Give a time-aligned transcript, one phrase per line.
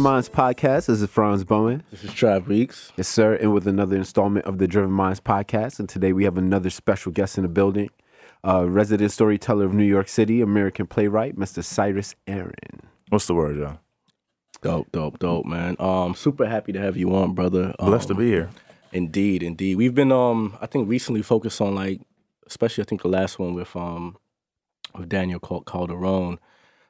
[0.00, 0.86] Driven Minds podcast.
[0.86, 1.82] This is Franz Bowen.
[1.90, 2.90] This is Trav Weeks.
[2.96, 3.34] Yes, sir.
[3.34, 5.78] And with another installment of the Driven Minds podcast.
[5.78, 7.90] And today we have another special guest in the building,
[8.42, 11.62] uh, resident storyteller of New York City, American playwright, Mr.
[11.62, 12.80] Cyrus Aaron.
[13.10, 13.78] What's the word, y'all?
[14.62, 15.76] Dope, dope, dope, man.
[15.78, 17.74] Um, super happy to have you on, brother.
[17.78, 18.48] Um, Blessed to be here.
[18.92, 19.76] Indeed, indeed.
[19.76, 22.00] We've been um, I think recently focused on like,
[22.46, 24.16] especially I think the last one with um,
[24.96, 26.38] with Daniel Cal- Calderon,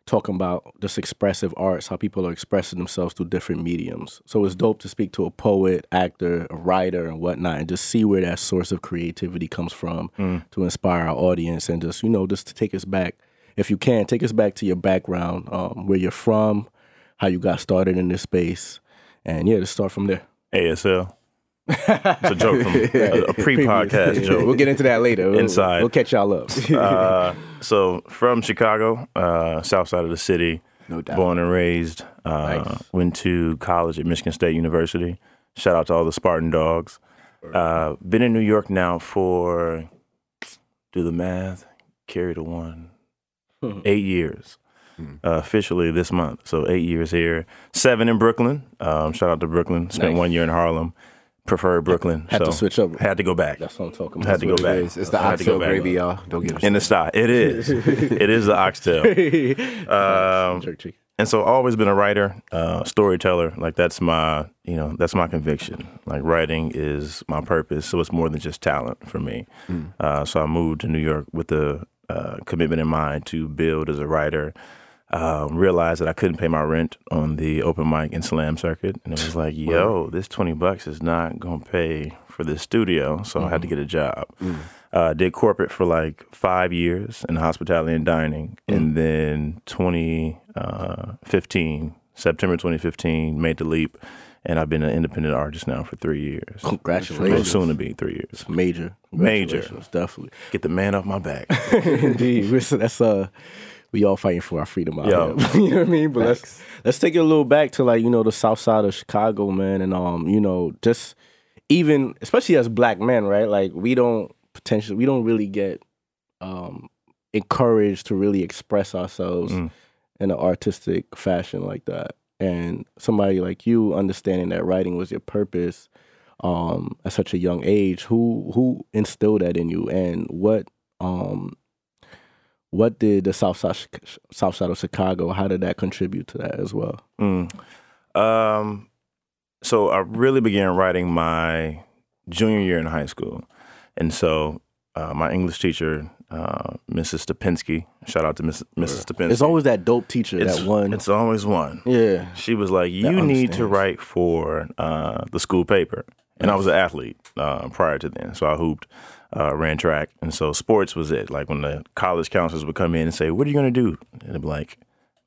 [0.07, 4.21] talking about just expressive arts, how people are expressing themselves through different mediums.
[4.27, 7.85] So it's dope to speak to a poet, actor, a writer, and whatnot, and just
[7.85, 10.11] see where that source of creativity comes from
[10.51, 13.17] to inspire our audience, and just you know, just to take us back,
[13.57, 16.69] if you can, take us back to your background, um, where you're from,
[17.19, 18.81] how you got started in this space,
[19.25, 20.23] and yeah, to start from there.
[20.53, 21.15] ASL.
[21.71, 24.45] It's a joke from a, a pre-podcast joke.
[24.47, 25.31] We'll get into that later.
[25.31, 25.81] We'll- Inside.
[25.81, 26.51] We'll catch y'all up.
[26.71, 31.17] Uh, so from Chicago, uh, south side of the city, No doubt.
[31.17, 32.03] born and raised.
[32.25, 32.83] Uh, Nice.
[32.93, 35.19] Went to college at Michigan State University.
[35.57, 36.99] Shout out to all the Spartan dogs.
[37.55, 39.89] Uh, been in New York now for
[40.93, 41.65] do the math,
[42.07, 42.91] carry the one,
[43.85, 44.59] eight years.
[45.25, 48.63] Uh, officially this month, so eight years here, seven in Brooklyn.
[48.81, 49.89] Um, shout out to Brooklyn.
[49.89, 50.19] Spent Nice.
[50.19, 50.93] one year in Harlem.
[51.51, 52.29] Prefer Brooklyn.
[52.31, 52.97] Had to so switch up.
[53.01, 53.59] Had to go back.
[53.59, 54.31] That's what I'm talking about.
[54.31, 54.77] Had to go it back.
[54.77, 54.97] is.
[54.97, 56.21] It's the I had to go oxtail gravy, y'all.
[56.29, 56.65] Don't get it.
[56.65, 57.11] in the style.
[57.13, 57.69] It is.
[57.69, 59.03] it is the oxtail.
[59.91, 60.63] Um,
[61.19, 63.53] and so always been a writer, uh, storyteller.
[63.57, 65.89] Like that's my, you know, that's my conviction.
[66.07, 67.85] Like writing is my purpose.
[67.85, 69.47] So it's more than just talent for me.
[69.99, 73.91] Uh, so I moved to New York with the uh, commitment in mind to build
[73.91, 74.55] as a writer.
[75.13, 78.95] Um, realized that I couldn't pay my rent on the open mic and slam circuit,
[79.05, 83.25] and it was like, yo, this twenty bucks is not gonna pay for this studio,
[83.25, 84.27] so I had to get a job.
[84.93, 92.57] Uh, did corporate for like five years in hospitality and dining, and then 2015, September
[92.57, 93.97] 2015, made the leap,
[94.45, 96.61] and I've been an independent artist now for three years.
[96.63, 97.51] Congratulations.
[97.51, 98.49] soon to be three years.
[98.49, 98.97] Major.
[99.13, 99.61] Major.
[99.91, 100.31] Definitely.
[100.51, 101.47] Get the man off my back.
[101.73, 102.47] Indeed.
[102.47, 103.29] Listen, That's uh
[103.93, 105.37] we all fighting for our freedom out Yo.
[105.37, 105.49] here.
[105.63, 106.13] you know what I mean?
[106.13, 108.85] But let's let's take it a little back to like, you know, the south side
[108.85, 111.15] of Chicago, man, and um, you know, just
[111.69, 113.49] even especially as black men, right?
[113.49, 115.83] Like we don't potentially we don't really get
[116.41, 116.89] um
[117.33, 119.71] encouraged to really express ourselves Mm.
[120.19, 122.17] in an artistic fashion like that.
[122.41, 125.89] And somebody like you understanding that writing was your purpose
[126.43, 130.67] um, at such a young age, who who instilled that in you, and what
[130.99, 131.53] um,
[132.71, 133.77] what did the South Side
[134.33, 135.31] South Side of Chicago?
[135.33, 137.01] How did that contribute to that as well?
[137.21, 137.51] Mm.
[138.15, 138.89] Um,
[139.63, 141.83] so I really began writing my
[142.29, 143.45] junior year in high school,
[143.97, 144.61] and so
[144.95, 147.25] uh, my English teacher, uh, Mrs.
[147.27, 149.05] Stupinski, shout out to Miss, Mrs.
[149.05, 149.31] Stupinski.
[149.33, 150.93] It's always that dope teacher, It's- that one.
[150.93, 151.83] It's always one.
[151.85, 156.05] yeah, She was like, "You need to write for uh, the school paper,"
[156.41, 158.87] and I was an athlete uh, prior to then, so I hooped,
[159.37, 161.31] uh, ran track, and so sports was it.
[161.31, 163.81] Like when the college counselors would come in and say, "What are you going to
[163.81, 164.79] do?" and it'd be like,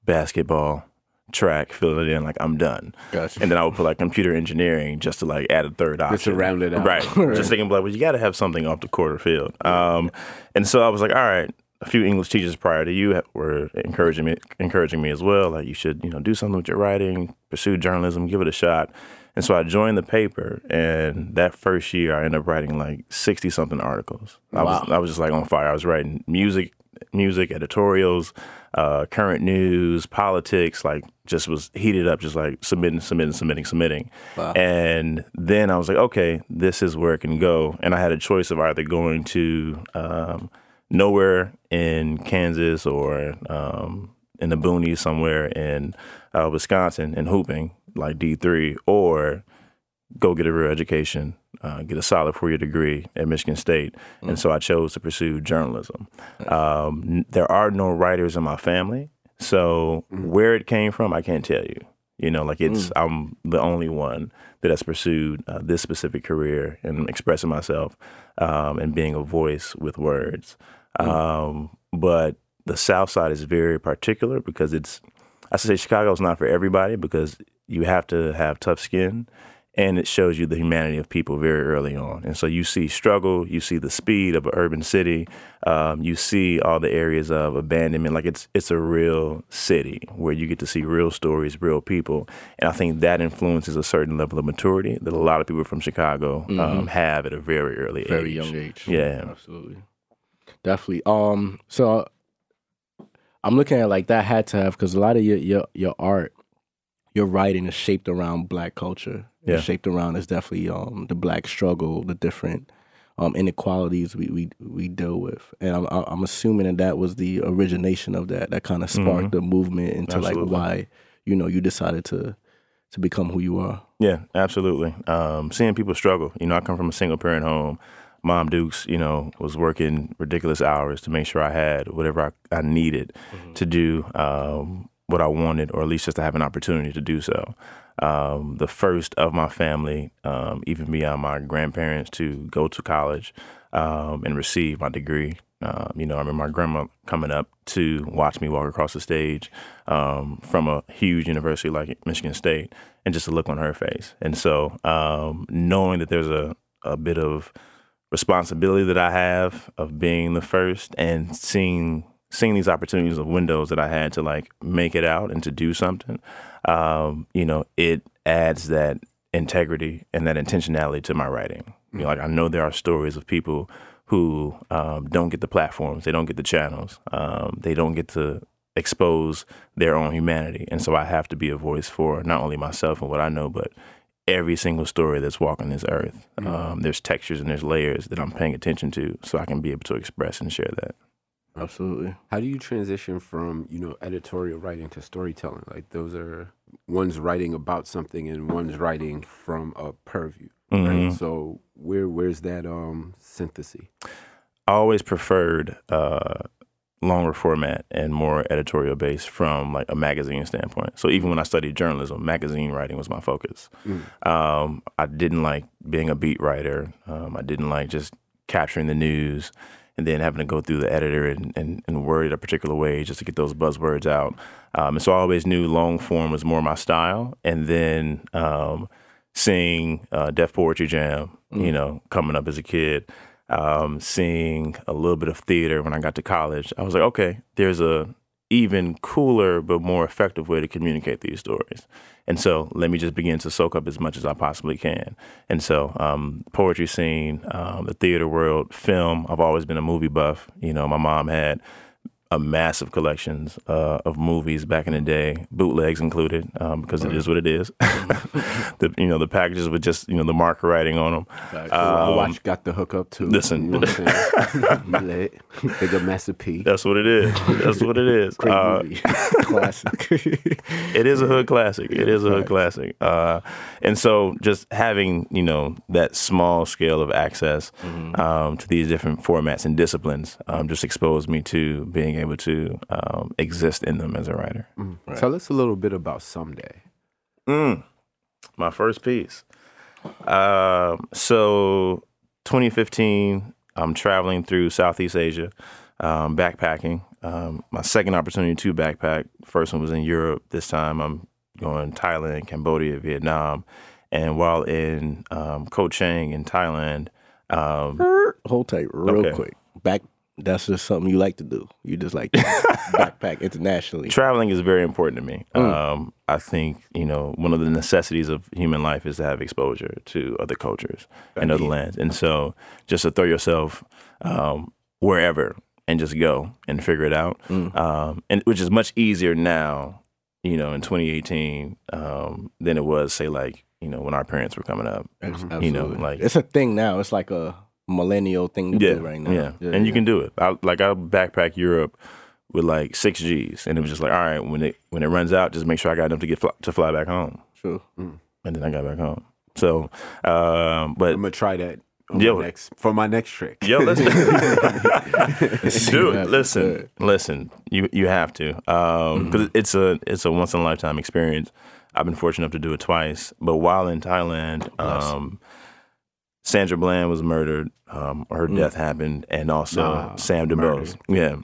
[0.06, 0.86] "Basketball,
[1.32, 3.42] track." Fill it in like I'm done, Gotcha.
[3.42, 6.16] and then I would put like computer engineering just to like add a third option,
[6.16, 6.86] Just to round it out.
[6.86, 7.04] right?
[7.36, 9.54] Just thinking like, well, you got to have something off the quarter field.
[9.66, 10.12] Um,
[10.56, 11.50] and so I was like, all right.
[11.82, 15.50] A few English teachers prior to you were encouraging me, encouraging me as well.
[15.50, 18.54] Like you should, you know, do something with your writing, pursue journalism, give it a
[18.54, 18.90] shot.
[19.36, 23.06] And so I joined the paper, and that first year I ended up writing like
[23.12, 24.38] sixty something articles.
[24.54, 25.68] I was I was just like on fire.
[25.68, 26.74] I was writing music,
[27.14, 28.32] music editorials,
[28.76, 30.86] uh, current news, politics.
[30.86, 34.12] Like just was heated up, just like submitting, submitting, submitting, submitting.
[34.56, 37.78] And then I was like, okay, this is where it can go.
[37.82, 40.52] And I had a choice of either going to um,
[40.92, 45.96] nowhere in Kansas or um, in the boonies somewhere in
[46.34, 49.44] uh, Wisconsin and hooping like D three, or
[50.20, 53.96] go get a real education, uh, get a solid four year degree at Michigan State.
[54.22, 56.08] And so I chose to pursue journalism.
[56.48, 59.10] Um, n- there are no writers in my family,
[59.40, 61.80] so where it came from, I can't tell you.
[62.18, 64.32] You know, like it's I'm the only one
[64.62, 67.98] that has pursued uh, this specific career and expressing myself
[68.38, 70.56] um, and being a voice with words.
[71.00, 75.02] Um, but the South Side is very particular because it's
[75.52, 77.38] I should say Chicago's not for everybody because
[77.74, 79.28] you have to have tough skin
[79.76, 82.24] and it shows you the humanity of people very early on.
[82.24, 85.28] And so you see struggle, you see the speed of an urban city,
[85.66, 88.14] um, you see all the areas of abandonment.
[88.14, 92.30] Like it's it's a real city where you get to see real stories, real people,
[92.60, 95.64] and I think that influences a certain level of maturity that a lot of people
[95.64, 98.36] from Chicago um, have at a very early Very age.
[98.36, 98.88] young age.
[98.88, 99.26] Yeah.
[99.28, 99.78] absolutely,
[100.62, 101.02] definitely.
[101.08, 102.06] Um, so
[103.44, 105.96] I'm looking at like that had to have because a lot of your your your
[105.98, 106.34] art,
[107.14, 109.26] your writing is shaped around black culture.
[109.46, 109.56] Yeah.
[109.56, 112.72] It's shaped around is definitely um, the black struggle, the different
[113.18, 117.42] um, inequalities we, we we deal with, and I'm I'm assuming that that was the
[117.42, 118.50] origination of that.
[118.52, 120.26] That kind of sparked the movement into Mm-hmm.
[120.26, 120.52] Absolutely.
[120.52, 120.88] like why
[121.26, 122.36] you know you decided to
[122.92, 123.82] to become who you are.
[124.00, 124.96] Yeah, absolutely.
[125.08, 126.32] Um, seeing people struggle.
[126.40, 127.80] You know, I come from a single parent home.
[128.24, 132.22] Mom Dukes, you know, was working ridiculous hours to make sure I had whatever
[132.52, 133.12] I, I needed
[133.56, 137.00] to do um, what I wanted, or at least just to have an opportunity to
[137.00, 137.54] do so.
[138.02, 143.32] Um, the first of my family, um, even beyond my grandparents, to go to college
[143.74, 145.38] um, and receive my degree.
[145.62, 149.00] Um, you know, I remember my grandma coming up to watch me walk across the
[149.00, 149.52] stage
[149.88, 152.74] um, from a huge university like Michigan State,
[153.06, 154.16] and just a look on her face.
[154.20, 157.54] And so, um, knowing that there's a, a bit of
[158.12, 163.70] responsibility that I have of being the first, and seeing seeing these opportunities of windows
[163.70, 166.20] that I had to like make it out and to do something,
[166.66, 168.98] um, you know, it adds that
[169.34, 171.74] integrity and that intentionality to my writing.
[171.94, 173.70] You know, like I know there are stories of people
[174.06, 178.08] who um, don't get the platforms, they don't get the channels, um, they don't get
[178.10, 178.42] to
[178.76, 179.46] expose
[179.78, 183.02] their own humanity, and so I have to be a voice for not only myself
[183.02, 183.72] and what I know, but
[184.28, 186.26] every single story that's walking this earth.
[186.44, 189.72] Um, there's textures and there's layers that I'm paying attention to, so I can be
[189.72, 190.96] able to express and share that.
[191.56, 192.16] Absolutely.
[192.32, 195.64] How do you transition from you know editorial writing to storytelling?
[195.74, 196.52] Like those are
[196.88, 200.82] one's writing about something and one's writing from a purview, right?
[200.82, 201.18] Mhm.
[201.18, 203.86] So where where's that um synthesis?
[204.68, 206.44] I always preferred uh,
[207.02, 210.98] longer format and more editorial based from like a magazine standpoint.
[210.98, 213.70] So even when I studied journalism, magazine writing was my focus.
[214.26, 216.94] Um, I didn't like being a beat writer.
[217.06, 218.14] Um, I didn't like just
[218.48, 219.52] capturing the news
[219.98, 222.76] and then having to go through the editor and, and, and word it a particular
[222.76, 224.36] way just to get those buzzwords out.
[224.76, 227.38] Um, and so I always knew long form was more my style.
[227.44, 228.90] And then um,
[229.36, 233.08] seeing uh, Def Poetry Jam, you know, coming up as a kid,
[233.50, 237.04] um, seeing a little bit of theater when I got to college, I was like,
[237.04, 238.14] okay, there's a
[238.54, 241.88] even cooler but more effective way to communicate these stories.
[242.28, 245.16] And so let me just begin to soak up as much as I possibly can.
[245.50, 249.26] And so um, poetry scene, um, the theater world, film.
[249.28, 250.50] I've always been a movie buff.
[250.62, 251.60] You know, my mom had
[252.34, 257.16] a massive collections uh, of movies back in the day, bootlegs included, um, because it
[257.16, 257.72] is what it is.
[258.80, 261.26] the you know the packages with just you know the marker writing on them.
[261.72, 263.28] I watch got the hook up too.
[263.28, 263.66] listen.
[263.66, 265.08] you know what I'm saying?
[265.08, 265.42] Lit.
[265.80, 266.64] Big Master P.
[266.64, 267.34] That's what it is.
[267.64, 268.36] That's what it is.
[268.36, 268.96] Great Uh, movie.
[269.44, 270.08] Classic.
[270.96, 271.92] it is a hood classic.
[271.92, 272.96] It is a hood classic.
[273.00, 273.42] Uh,
[273.82, 277.72] and so just having, you know, that small scale of access
[278.16, 282.80] um, to these different formats and disciplines um, just exposed me to being able to
[282.90, 284.68] um, exist in them as a writer.
[285.18, 286.82] Tell us a little bit about someday.
[287.48, 287.84] Mm,
[288.58, 289.44] my first piece.
[290.28, 292.04] Um, so
[292.46, 295.50] 2015, I'm traveling through Southeast Asia,
[296.00, 297.02] um, backpacking.
[297.22, 299.26] Um, my second opportunity to backpack.
[299.46, 300.44] First one was in Europe.
[300.50, 301.28] This time I'm
[301.58, 303.64] going to Thailand, Cambodia, Vietnam.
[304.12, 307.08] And while in um, Koh Chang in Thailand,
[307.50, 308.00] um,
[308.46, 309.32] Hold tight, real Okay.
[309.32, 309.54] quick.
[309.84, 310.02] Back.
[310.38, 311.68] That's just something you like to do.
[311.84, 312.40] You just like to
[312.94, 314.10] backpack internationally.
[314.10, 315.46] traveling is very important to me.
[315.54, 319.42] Um, I think you know one of the necessities of human life is to have
[319.42, 322.56] exposure to other cultures and other lands, and so
[322.88, 323.84] just to throw yourself
[324.22, 325.56] um, wherever
[325.88, 330.02] and just go and figure it out, um, and which is much easier now,
[330.42, 334.58] you know, in 2018 um, than it was say like you know when our parents
[334.58, 335.08] were coming up.
[335.22, 335.68] Absolutely.
[335.68, 337.00] You know, like it's a thing now.
[337.00, 337.56] It's like a
[337.88, 339.32] millennial thing to yeah, do right now.
[339.60, 340.34] yeah, and you can do it.
[340.38, 341.98] I, like I backpack Europe
[342.52, 345.08] with like six G's, and it was just like, all right, when it when it
[345.08, 347.42] runs out, just make sure I got enough to get fly, to fly back home,
[347.56, 347.82] True.
[347.98, 349.26] and then I got back home.
[349.56, 349.90] So,
[350.24, 352.38] um, but I'm gonna try that on Yo.
[352.38, 353.58] my next, for my next trick.
[353.64, 354.06] yo, listen,
[355.92, 357.52] dude, listen, listen.
[357.70, 361.52] You you have to because it's a it's a once in a lifetime experience.
[361.96, 365.40] I've been fortunate enough to do it twice, but while in Thailand, um,
[366.44, 370.50] Sandra Bland was murdered, um, her death happened, and also Nah, Sam.
[370.50, 370.98] DuBose.
[371.08, 371.38] Yeah,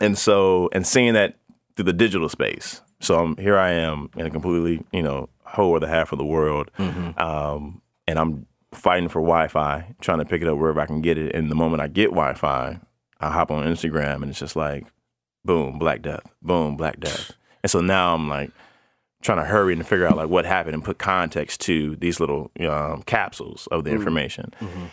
[0.00, 1.36] and so and seeing that
[1.76, 2.80] through the digital space.
[3.00, 3.58] So I'm here.
[3.58, 8.18] I am in a completely you know whole other half of the world, um, and
[8.18, 11.34] I'm fighting for Wi-Fi, trying to pick it up wherever I can get it.
[11.34, 12.80] And the moment I get Wi-Fi,
[13.20, 14.86] I hop on Instagram, and it's just like,
[15.44, 17.32] boom, Black Death, boom, Black Death.
[17.62, 18.50] And so now I'm like
[19.22, 22.50] trying to hurry and figure out like what happened and put context to these little
[22.60, 24.52] um, capsules of the information.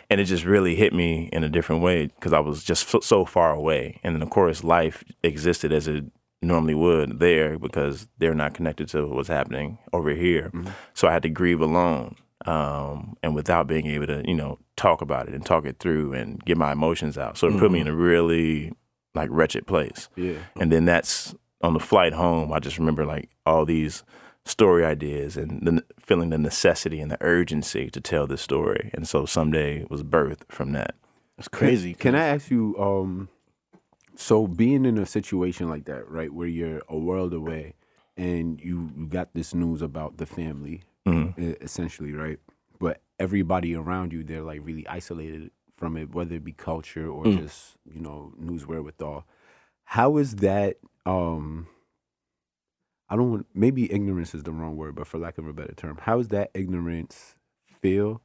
[0.10, 3.04] And it just really hit me in a different way because I was just f-
[3.04, 4.00] so far away.
[4.04, 6.06] And then of course life existed as it
[6.42, 10.52] normally would there because they're not connected to what's happening over here.
[10.94, 12.16] So I had to grieve alone.
[12.46, 16.14] Um, and without being able to, you know, talk about it and talk it through
[16.14, 17.38] and get my emotions out.
[17.38, 18.72] So it put me in a really
[19.14, 20.08] like wretched place.
[20.16, 20.38] Yeah.
[20.58, 22.54] And then that's on the flight home.
[22.54, 24.04] I just remember like all these
[24.46, 28.90] story ideas and the, feeling the necessity and the urgency to tell this story.
[28.94, 30.96] And so someday was birthed from that.
[31.38, 31.94] It's crazy.
[31.94, 33.30] Can I ask you, um,
[34.16, 37.76] so being in a situation like that, right, where you're a world away
[38.18, 40.84] and you, you got this news about the family,
[41.38, 42.40] e- essentially, right?
[42.80, 47.26] But everybody around you, they're like really isolated from it, whether it be culture or
[47.26, 49.26] just, you know, news wherewithal.
[49.84, 51.68] How is that, um,
[53.10, 55.74] I don't want, maybe ignorance is the wrong word, but for lack of a better
[55.74, 57.36] term, how does that ignorance
[57.82, 58.22] feel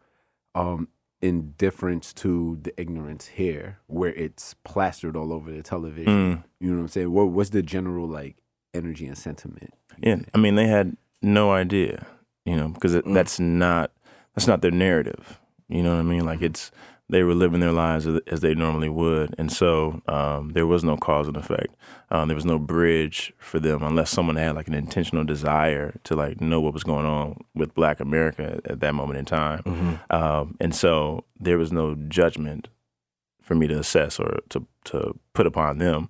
[0.55, 0.89] um,
[1.23, 6.45] in difference to the ignorance here, where it's plastered all over the television?
[6.61, 7.13] You know what I'm saying?
[7.13, 8.37] What, what's the general like
[8.75, 9.73] energy and sentiment?
[10.03, 12.07] Yeah, I mean, they had no idea,
[12.45, 13.91] you know, because it, that's not
[14.35, 15.39] that's not their narrative.
[15.69, 16.27] You know what I mean?
[16.27, 16.71] Like it's
[17.11, 20.97] they were living their lives as, they normally would, and so um, there was no
[20.97, 21.75] cause and effect.
[22.11, 26.17] Um, there was no bridge for them unless someone had like an intentional desire to
[26.17, 30.01] like know what was going on with Black America at, at that moment in time,
[30.11, 32.69] um, and so there was no judgment
[33.43, 36.09] for me to assess or to to put upon them.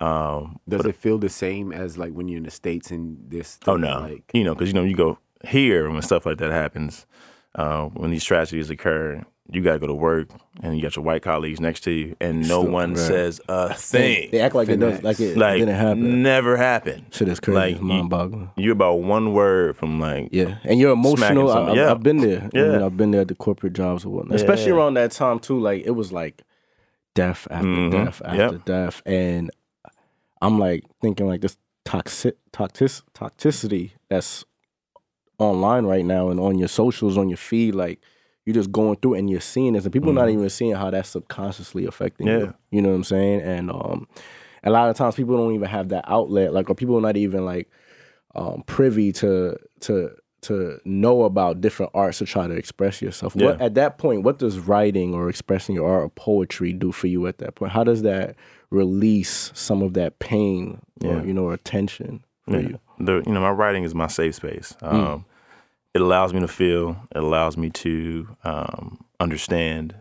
[0.00, 3.58] Um, Does it feel the same as like when you're in the states and this?
[3.66, 6.50] Oh no, Like, you know, because you know you go here when stuff like that
[6.50, 7.06] happens,
[7.54, 10.28] uh, when these tragedies occur, you got to go to work
[10.62, 14.30] and you got your white colleagues next to you, and no one says a thing.
[14.30, 16.22] They act like it does, like it like didn't happen.
[16.22, 17.06] never happened.
[17.10, 17.56] Shit is crazy.
[17.58, 18.50] Like it's mind boggling.
[18.56, 21.50] You're about one word from like Yeah, and you're emotional.
[21.50, 21.90] I, I, yeah.
[21.90, 22.38] I've been there.
[22.54, 22.84] I mean, Yeah.
[22.86, 24.36] I've been there at the corporate jobs or whatnot.
[24.36, 25.58] Especially around that time too.
[25.58, 26.42] Like it was like
[27.14, 27.90] death after Mhm.
[27.90, 28.64] death after Yep.
[28.64, 29.50] death, and
[30.40, 34.44] I'm like thinking like this toxic toxic toxicity that's
[35.38, 38.00] online right now and on your socials, on your feed, like
[38.44, 41.10] you're just going through and you're seeing this, and people not even seeing how that's
[41.10, 42.38] subconsciously affecting Yeah.
[42.38, 42.54] you.
[42.70, 43.40] You know what I'm saying?
[43.42, 44.08] And um,
[44.64, 47.16] a lot of times people don't even have that outlet, like, or people are not
[47.16, 47.70] even like
[48.34, 50.10] um, privy to to
[50.42, 53.36] to know about different arts to try to express yourself.
[53.36, 57.06] What at that point, what does writing or expressing your art or poetry do for
[57.06, 57.70] you at that point?
[57.72, 58.34] How does that
[58.70, 61.22] release some of that pain or Yeah.
[61.22, 62.68] you know or tension for Yeah.
[62.70, 62.78] you?
[62.98, 64.76] The you know my writing is my safe space.
[64.82, 65.24] Um,
[65.94, 66.96] It allows me to feel.
[67.14, 69.94] It allows me to um, understand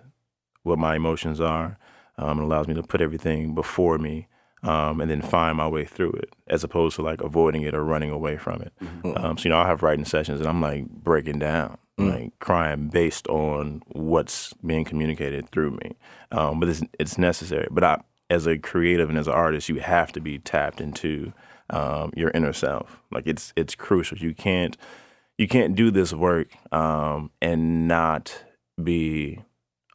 [0.64, 1.78] what my emotions are.
[2.18, 4.28] Um, it allows me to put everything before me
[4.64, 7.84] um, and then find my way through it, as opposed to like avoiding it or
[7.84, 8.74] running away from it.
[9.18, 12.88] Um, so you know, I have writing sessions and I'm like breaking down, like crying
[12.90, 15.96] based on what's being communicated through me.
[16.32, 17.68] Um, but it's it's necessary.
[17.72, 21.34] But I, as a creative and as an artist, you have to be tapped into
[21.72, 23.02] um, your inner self.
[23.12, 24.18] Like it's it's crucial.
[24.20, 24.78] You can't
[25.38, 28.44] you can't do this work um, and not
[28.82, 29.40] be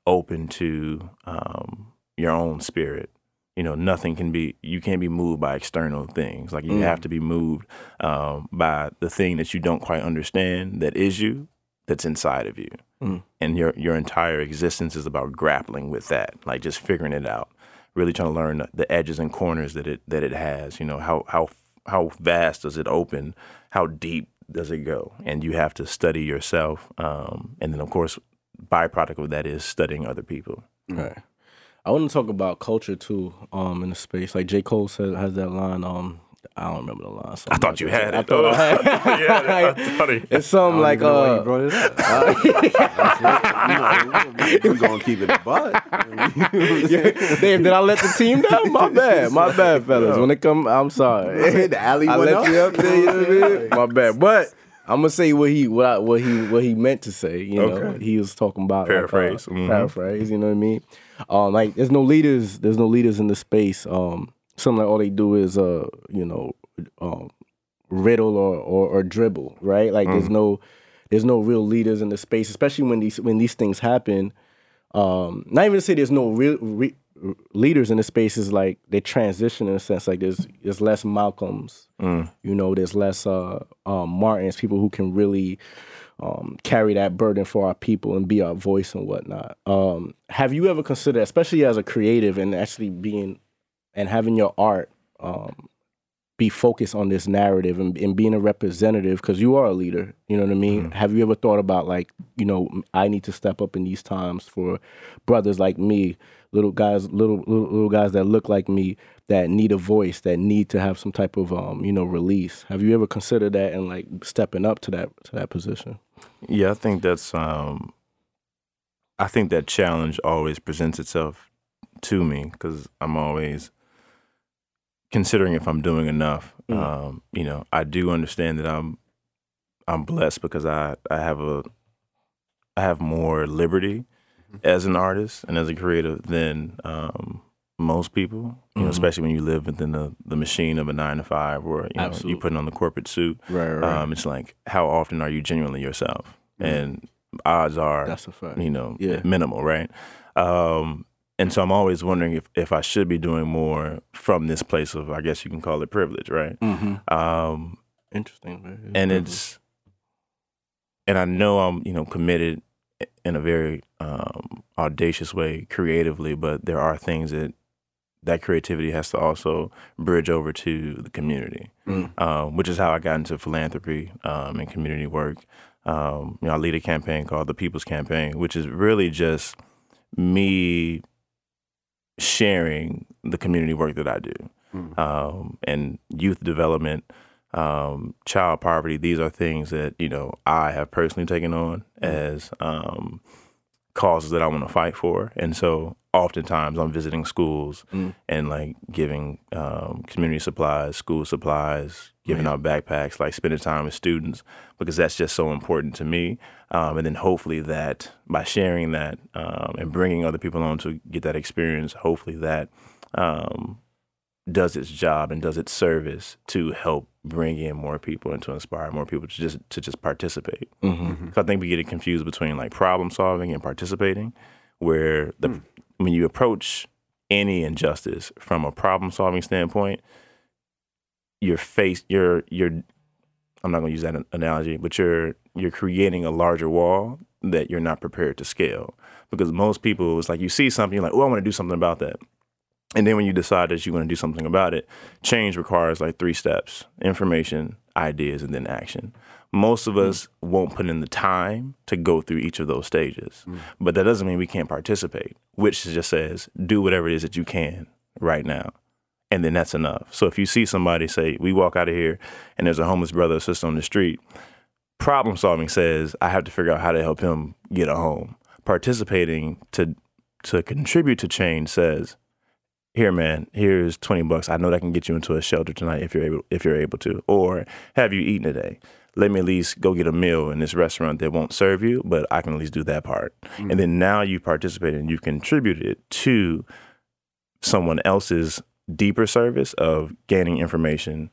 [0.06, 3.10] open to um, your own spirit.
[3.56, 4.56] You know, nothing can be.
[4.62, 6.52] You can't be moved by external things.
[6.52, 7.66] Like you have to be moved
[8.00, 11.48] um, by the thing that you don't quite understand that is you,
[11.86, 12.68] that's inside of you,
[13.40, 16.34] and your your entire existence is about grappling with that.
[16.44, 17.48] Like just figuring it out,
[17.94, 20.78] really trying to learn the edges and corners that it that it has.
[20.78, 21.48] You know how how
[21.86, 23.34] how vast does it open?
[23.70, 25.14] How deep does it go?
[25.24, 28.18] And you have to study yourself, um, and then of course,
[28.70, 30.64] byproduct of that is studying other people.
[30.88, 31.18] Right.
[31.84, 34.34] I want to talk about culture too, um, in the space.
[34.34, 34.62] Like J.
[34.62, 35.84] Cole has that line.
[35.84, 36.20] Um,
[36.56, 37.36] I don't remember the line.
[37.48, 38.14] I thought you had it.
[38.14, 38.26] I it.
[38.26, 38.84] thought I had
[39.20, 41.96] yeah, I thought it- It's something like Like, uh, you brought it up.
[41.96, 42.54] That's it.
[44.64, 45.72] you know, we're gonna keep it a butt.
[47.40, 48.72] Damn, did I let the team down?
[48.72, 50.18] My bad, my bad, fellas.
[50.18, 51.66] When it come, I'm sorry.
[51.68, 52.48] the alley I went let up.
[52.48, 52.96] you up there.
[52.96, 53.68] You know what I mean?
[53.70, 54.48] My bad, but
[54.88, 57.42] I'm gonna say what he what I, what he what he meant to say.
[57.42, 58.04] You know, Okay.
[58.04, 59.46] he was talking about like, uh, Paraphrase.
[59.46, 59.66] Mhm.
[59.68, 60.30] paraphrase.
[60.30, 60.80] You know what I mean?
[61.28, 62.58] Um, like there's no leaders.
[62.60, 63.86] There's no leaders in the space.
[63.86, 66.52] Um, something like all they do is uh, you know,
[67.00, 67.30] um,
[67.90, 69.58] riddle or, or or dribble.
[69.60, 69.92] Right?
[69.92, 70.60] Like there's no
[71.10, 74.32] there's no real leaders in the space, especially when these when these things happen.
[74.94, 76.94] Um, not even to say there's no real re,
[77.52, 80.08] leaders in the space is like they transition in a sense.
[80.08, 81.88] Like there's there's less Malcolms,
[82.42, 82.74] you know.
[82.74, 85.58] There's less uh, um, Martins, people who can really
[86.20, 89.58] um, carry that burden for our people and be our voice and whatnot.
[89.66, 93.38] Um, have you ever considered, especially as a creative and actually being
[93.96, 95.68] and having your art um,
[96.36, 100.14] be focused on this narrative and, and being a representative because you are a leader
[100.28, 100.84] you know what i mean?
[100.84, 100.92] Mm-hmm.
[100.92, 104.02] have you ever thought about like you know i need to step up in these
[104.02, 104.78] times for
[105.24, 106.16] brothers like me
[106.52, 108.96] little guys little little, little guys that look like me
[109.28, 112.64] that need a voice that need to have some type of um you know release?
[112.68, 115.98] Have you ever considered that and like stepping up to that to that position?
[116.48, 117.92] Yeah i think that's um
[119.18, 121.50] i think that challenge always presents itself
[122.02, 123.70] to me because i'm always
[125.12, 126.54] considering if I'm doing enough.
[126.68, 126.76] Mm.
[126.76, 128.98] Um, you know, I do understand that I'm
[129.88, 131.62] I'm blessed because I I have a
[132.76, 134.04] I have more liberty
[134.52, 134.66] mm-hmm.
[134.66, 137.42] as an artist and as a creative than um,
[137.78, 138.38] most people.
[138.38, 138.82] You mm-hmm.
[138.84, 141.88] know, especially when you live within the, the machine of a nine to five, or
[141.94, 143.40] you know, you're putting on the corporate suit.
[143.48, 144.02] Right, right.
[144.02, 146.36] Um, it's like how often are you genuinely yourself?
[146.60, 146.64] Mm-hmm.
[146.64, 147.08] And
[147.44, 148.58] odds are, that's a fact.
[148.58, 149.20] You know, yeah.
[149.24, 149.90] minimal, right?
[150.36, 151.06] Um,
[151.38, 154.94] and so I'm always wondering if, if I should be doing more from this place
[154.94, 156.58] of I guess you can call it privilege, right?
[156.60, 157.14] Mm-hmm.
[157.14, 157.78] Um,
[158.12, 158.92] Interesting, man.
[158.94, 159.58] and it's
[161.06, 162.62] and I know I'm you know committed
[163.24, 167.52] in a very um, audacious way creatively, but there are things that
[168.22, 172.10] that creativity has to also bridge over to the community, mm.
[172.20, 175.44] um, which is how I got into philanthropy um, and community work.
[175.84, 179.54] Um, you know, I lead a campaign called the People's Campaign, which is really just
[180.16, 181.02] me
[182.18, 184.32] sharing the community work that I do.
[184.74, 184.98] Mm.
[184.98, 187.04] Um, and youth development,
[187.54, 192.08] um, child poverty, these are things that, you know, I have personally taken on mm.
[192.08, 193.20] as um,
[193.94, 195.32] causes that I want to fight for.
[195.36, 198.14] And so oftentimes I'm visiting schools mm.
[198.28, 203.94] and like giving um, community supplies, school supplies, giving out backpacks, like spending time with
[203.94, 204.42] students
[204.78, 206.38] because that's just so important to me.
[206.70, 211.00] Um, and then hopefully that by sharing that um, and bringing other people on to
[211.10, 212.68] get that experience, hopefully that
[213.14, 213.78] um,
[214.50, 218.52] does its job and does its service to help bring in more people and to
[218.52, 220.70] inspire more people to just to just participate.
[220.82, 221.30] Mm-hmm.
[221.34, 224.32] So I think we get it confused between like problem solving and participating,
[224.78, 225.62] where the mm.
[225.98, 226.86] when you approach
[227.30, 230.00] any injustice from a problem solving standpoint,
[231.40, 232.82] you're faced you're you're
[233.66, 237.70] I'm not going to use that analogy, but you're you're creating a larger wall that
[237.70, 238.94] you're not prepared to scale.
[239.30, 241.52] Because most people, it's like you see something, you're like, oh, I want to do
[241.52, 242.16] something about that.
[242.94, 244.88] And then when you decide that you want to do something about it,
[245.22, 249.12] change requires like three steps information, ideas, and then action.
[249.52, 250.08] Most of mm.
[250.08, 253.44] us won't put in the time to go through each of those stages.
[253.46, 253.58] Mm.
[253.80, 257.36] But that doesn't mean we can't participate, which just says do whatever it is that
[257.36, 257.88] you can
[258.20, 258.70] right now
[259.30, 260.14] and then that's enough.
[260.14, 262.18] So if you see somebody say, we walk out of here
[262.56, 264.20] and there's a homeless brother or sister on the street,
[264.98, 268.36] problem solving says I have to figure out how to help him get a home.
[268.64, 269.94] Participating to
[270.44, 272.16] to contribute to change says,
[272.94, 274.48] here man, here's 20 bucks.
[274.48, 276.80] I know that can get you into a shelter tonight if you're able if you're
[276.80, 277.22] able to.
[277.26, 278.78] Or have you eaten today?
[279.16, 282.02] Let me at least go get a meal in this restaurant that won't serve you,
[282.04, 283.34] but I can at least do that part.
[283.42, 283.70] Mm-hmm.
[283.70, 286.64] And then now you participated and you contributed to
[287.62, 288.62] someone else's
[288.94, 291.30] deeper service of gaining information,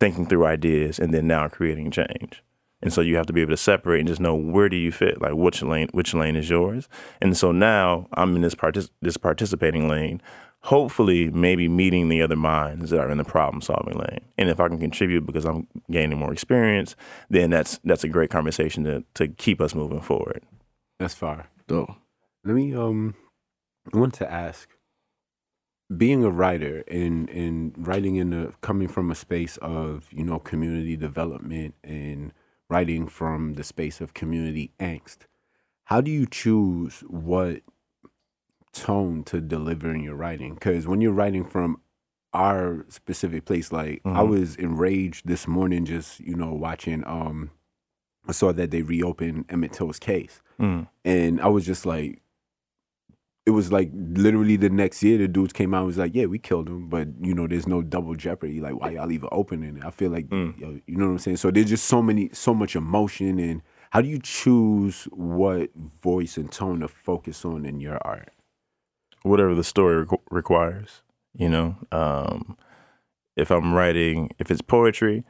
[0.00, 2.42] thinking through ideas, and then now creating change.
[2.82, 4.90] And so you have to be able to separate and just know where do you
[4.90, 6.88] fit, like which lane, which lane is yours.
[7.20, 10.20] And so now I'm in this partic- this participating lane,
[10.62, 14.20] hopefully maybe meeting the other minds that are in the problem solving lane.
[14.36, 16.96] And if I can contribute because I'm gaining more experience,
[17.30, 20.42] then that's that's a great conversation to to keep us moving forward.
[20.98, 21.48] That's far.
[21.68, 21.96] Though.
[22.44, 23.14] Let me um
[23.94, 24.68] I want to ask
[25.96, 30.38] being a writer and and writing in the coming from a space of you know
[30.38, 32.32] community development and
[32.68, 35.18] writing from the space of community angst
[35.84, 37.60] how do you choose what
[38.72, 41.80] tone to deliver in your writing because when you're writing from
[42.32, 44.16] our specific place like mm-hmm.
[44.16, 47.50] i was enraged this morning just you know watching um
[48.26, 50.86] i saw that they reopened emmett till's case mm.
[51.04, 52.21] and i was just like
[53.44, 56.26] it was like literally the next year the dudes came out and was like, yeah,
[56.26, 58.60] we killed him, but you know, there's no double jeopardy.
[58.60, 59.64] Like, why y'all leave it open?
[59.64, 60.58] And I feel like, mm.
[60.58, 61.38] you, know, you know what I'm saying.
[61.38, 66.36] So there's just so many, so much emotion, and how do you choose what voice
[66.36, 68.32] and tone to focus on in your art?
[69.22, 71.02] Whatever the story re- requires,
[71.34, 71.76] you know.
[71.90, 72.56] Um,
[73.36, 75.24] if I'm writing, if it's poetry,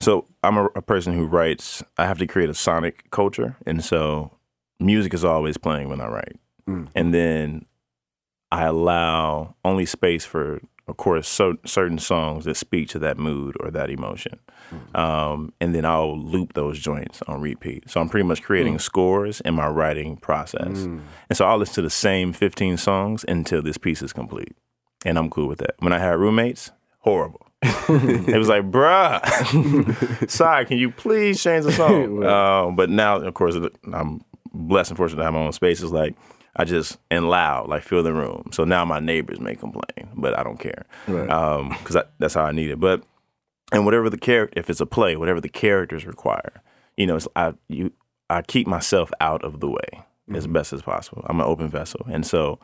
[0.00, 1.82] so I'm a, a person who writes.
[1.96, 4.32] I have to create a sonic culture, and so
[4.78, 6.36] music is always playing when I write
[6.68, 6.88] Mm.
[6.94, 7.66] And then
[8.50, 13.56] I allow only space for, of course, so, certain songs that speak to that mood
[13.60, 14.38] or that emotion.
[14.70, 14.98] Mm.
[14.98, 17.90] Um, and then I'll loop those joints on repeat.
[17.90, 18.80] So I'm pretty much creating mm.
[18.80, 20.78] scores in my writing process.
[20.78, 21.00] Mm.
[21.28, 24.56] And so I'll listen to the same 15 songs until this piece is complete.
[25.04, 25.74] And I'm cool with that.
[25.80, 27.46] When I had roommates, horrible.
[27.62, 29.20] it was like, bruh,
[30.30, 32.22] sorry, can you please change the song?
[32.24, 33.56] Uh, but now, of course,
[33.92, 34.22] I'm
[34.52, 35.92] blessed and fortunate to have my own spaces.
[35.92, 36.14] Like,
[36.56, 38.50] I just and loud, like fill the room.
[38.52, 41.30] So now my neighbors may complain, but I don't care because right.
[41.30, 41.76] um,
[42.18, 42.80] that's how I need it.
[42.80, 43.02] But
[43.72, 46.62] and whatever the character, if it's a play, whatever the characters require,
[46.96, 47.92] you know, I you
[48.30, 50.36] I keep myself out of the way mm-hmm.
[50.36, 51.24] as best as possible.
[51.28, 52.58] I'm an open vessel, and so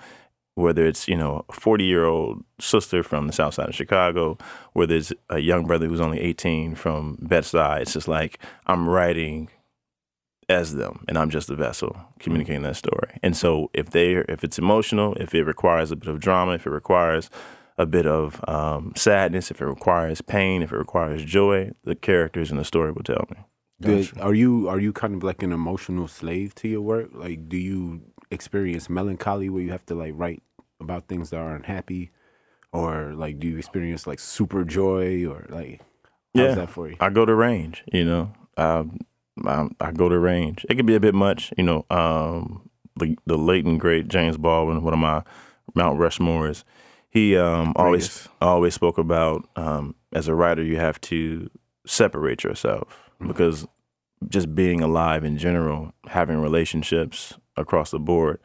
[0.54, 4.36] whether it's you know a 40 year old sister from the south side of chicago
[4.72, 9.48] whether it's a young brother who's only 18 from bed-stuy it's just like i'm writing
[10.50, 13.18] as them and i'm just a vessel communicating that story.
[13.22, 16.66] And so if they if it's emotional if it requires a bit of drama if
[16.66, 17.30] it requires
[17.78, 22.50] a bit of um, sadness if it requires pain if it requires joy the characters
[22.50, 23.38] in the story will tell me.
[23.80, 27.08] Did, are you are you kind of like an emotional slave to your work?
[27.14, 30.42] Like do you experience melancholy where you have to like write
[30.80, 32.10] about things that are unhappy,
[32.72, 35.80] or like do you experience like super joy or like
[36.36, 36.96] how's yeah, that for you?
[37.00, 38.32] I go to range, you know.
[38.56, 38.98] Um,
[39.44, 40.64] I, I, go to range.
[40.68, 41.86] It could be a bit much, you know.
[41.90, 45.22] Um, the the late and great James Baldwin, one of my
[45.74, 46.64] Mount Rushmores,
[47.08, 51.50] he um, always always spoke about um, as a writer you have to
[51.86, 53.28] separate yourself mm-hmm.
[53.28, 53.66] because
[54.28, 58.38] just being alive in general, having relationships across the board,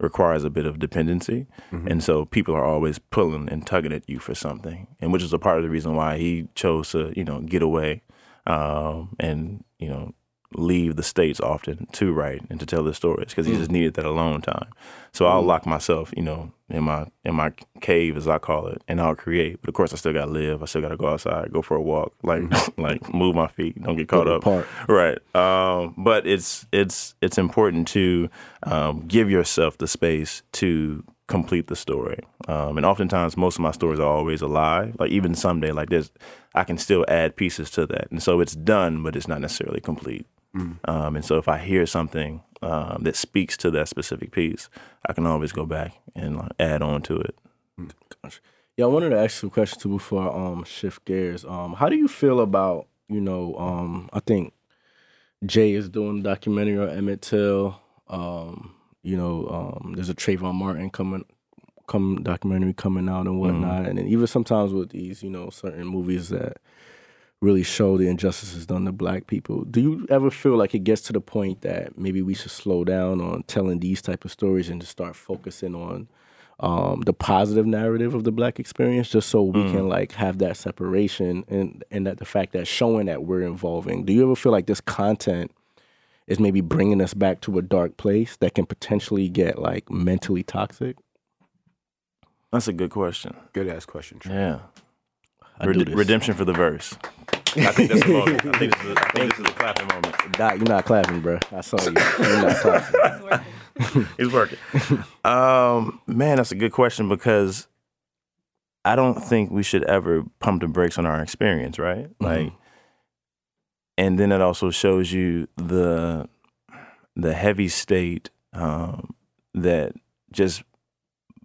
[0.00, 1.46] requires a bit of dependency.
[1.70, 1.88] Mm-hmm.
[1.88, 4.86] And so people are always pulling and tugging at you for something.
[5.00, 7.62] And which is a part of the reason why he chose to, you know, get
[7.62, 8.02] away
[8.46, 10.14] um, and, you know,
[10.54, 13.58] leave the states often to write and to tell the stories because he mm.
[13.58, 14.68] just needed that alone time.
[15.12, 15.46] So I'll mm.
[15.46, 19.14] lock myself, you know, in my in my cave as I call it, and I'll
[19.16, 19.60] create.
[19.60, 20.62] But of course, I still got to live.
[20.62, 22.78] I still got to go outside, go for a walk, like mm.
[22.82, 24.42] like move my feet, don't get caught up.
[24.42, 24.66] Apart.
[24.88, 25.18] Right.
[25.34, 28.28] Um, but it's it's it's important to
[28.64, 32.18] um, give yourself the space to complete the story.
[32.48, 34.96] Um, and oftentimes, most of my stories are always alive.
[34.98, 36.10] Like even someday, like this,
[36.56, 39.80] I can still add pieces to that, and so it's done, but it's not necessarily
[39.80, 40.26] complete.
[40.54, 40.78] Mm.
[40.84, 44.68] Um, and so if I hear something um, that speaks to that specific piece,
[45.06, 47.38] I can always go back and add on to it.
[47.78, 47.90] Mm.
[48.76, 51.44] Yeah, I wanted to ask you a question too before I um, shift gears.
[51.44, 53.54] Um, how do you feel about you know?
[53.56, 54.54] Um, I think
[55.44, 57.80] Jay is doing a documentary on Emmett Till.
[58.08, 61.24] Um, you know, um, there's a Trayvon Martin coming,
[61.86, 63.90] come documentary coming out and whatnot, mm-hmm.
[63.90, 66.58] and then even sometimes with these, you know, certain movies that
[67.42, 69.64] really show the injustices done to black people.
[69.64, 72.84] Do you ever feel like it gets to the point that maybe we should slow
[72.84, 76.08] down on telling these type of stories and just start focusing on
[76.60, 79.70] um, the positive narrative of the black experience, just so we mm.
[79.70, 84.04] can like have that separation and and that the fact that showing that we're involving.
[84.04, 85.50] Do you ever feel like this content
[86.26, 90.42] is maybe bringing us back to a dark place that can potentially get like mentally
[90.42, 90.98] toxic?
[92.52, 93.34] That's a good question.
[93.54, 94.18] Good ass question.
[94.18, 94.34] True.
[94.34, 94.58] Yeah.
[95.64, 96.96] Red- redemption for the verse.
[97.56, 98.46] I think that's the moment.
[98.46, 100.32] I think this is a, I think this is a clapping moment.
[100.32, 101.38] Doc, you're not clapping, bro.
[101.52, 101.92] I saw you.
[102.18, 103.46] You're not clapping.
[104.16, 104.58] He's working.
[105.24, 107.66] Um, man, that's a good question because
[108.84, 112.08] I don't think we should ever pump the brakes on our experience, right?
[112.08, 112.24] Mm-hmm.
[112.24, 112.52] Like,
[113.98, 116.28] and then it also shows you the
[117.16, 119.14] the heavy state um,
[119.54, 119.92] that
[120.32, 120.62] just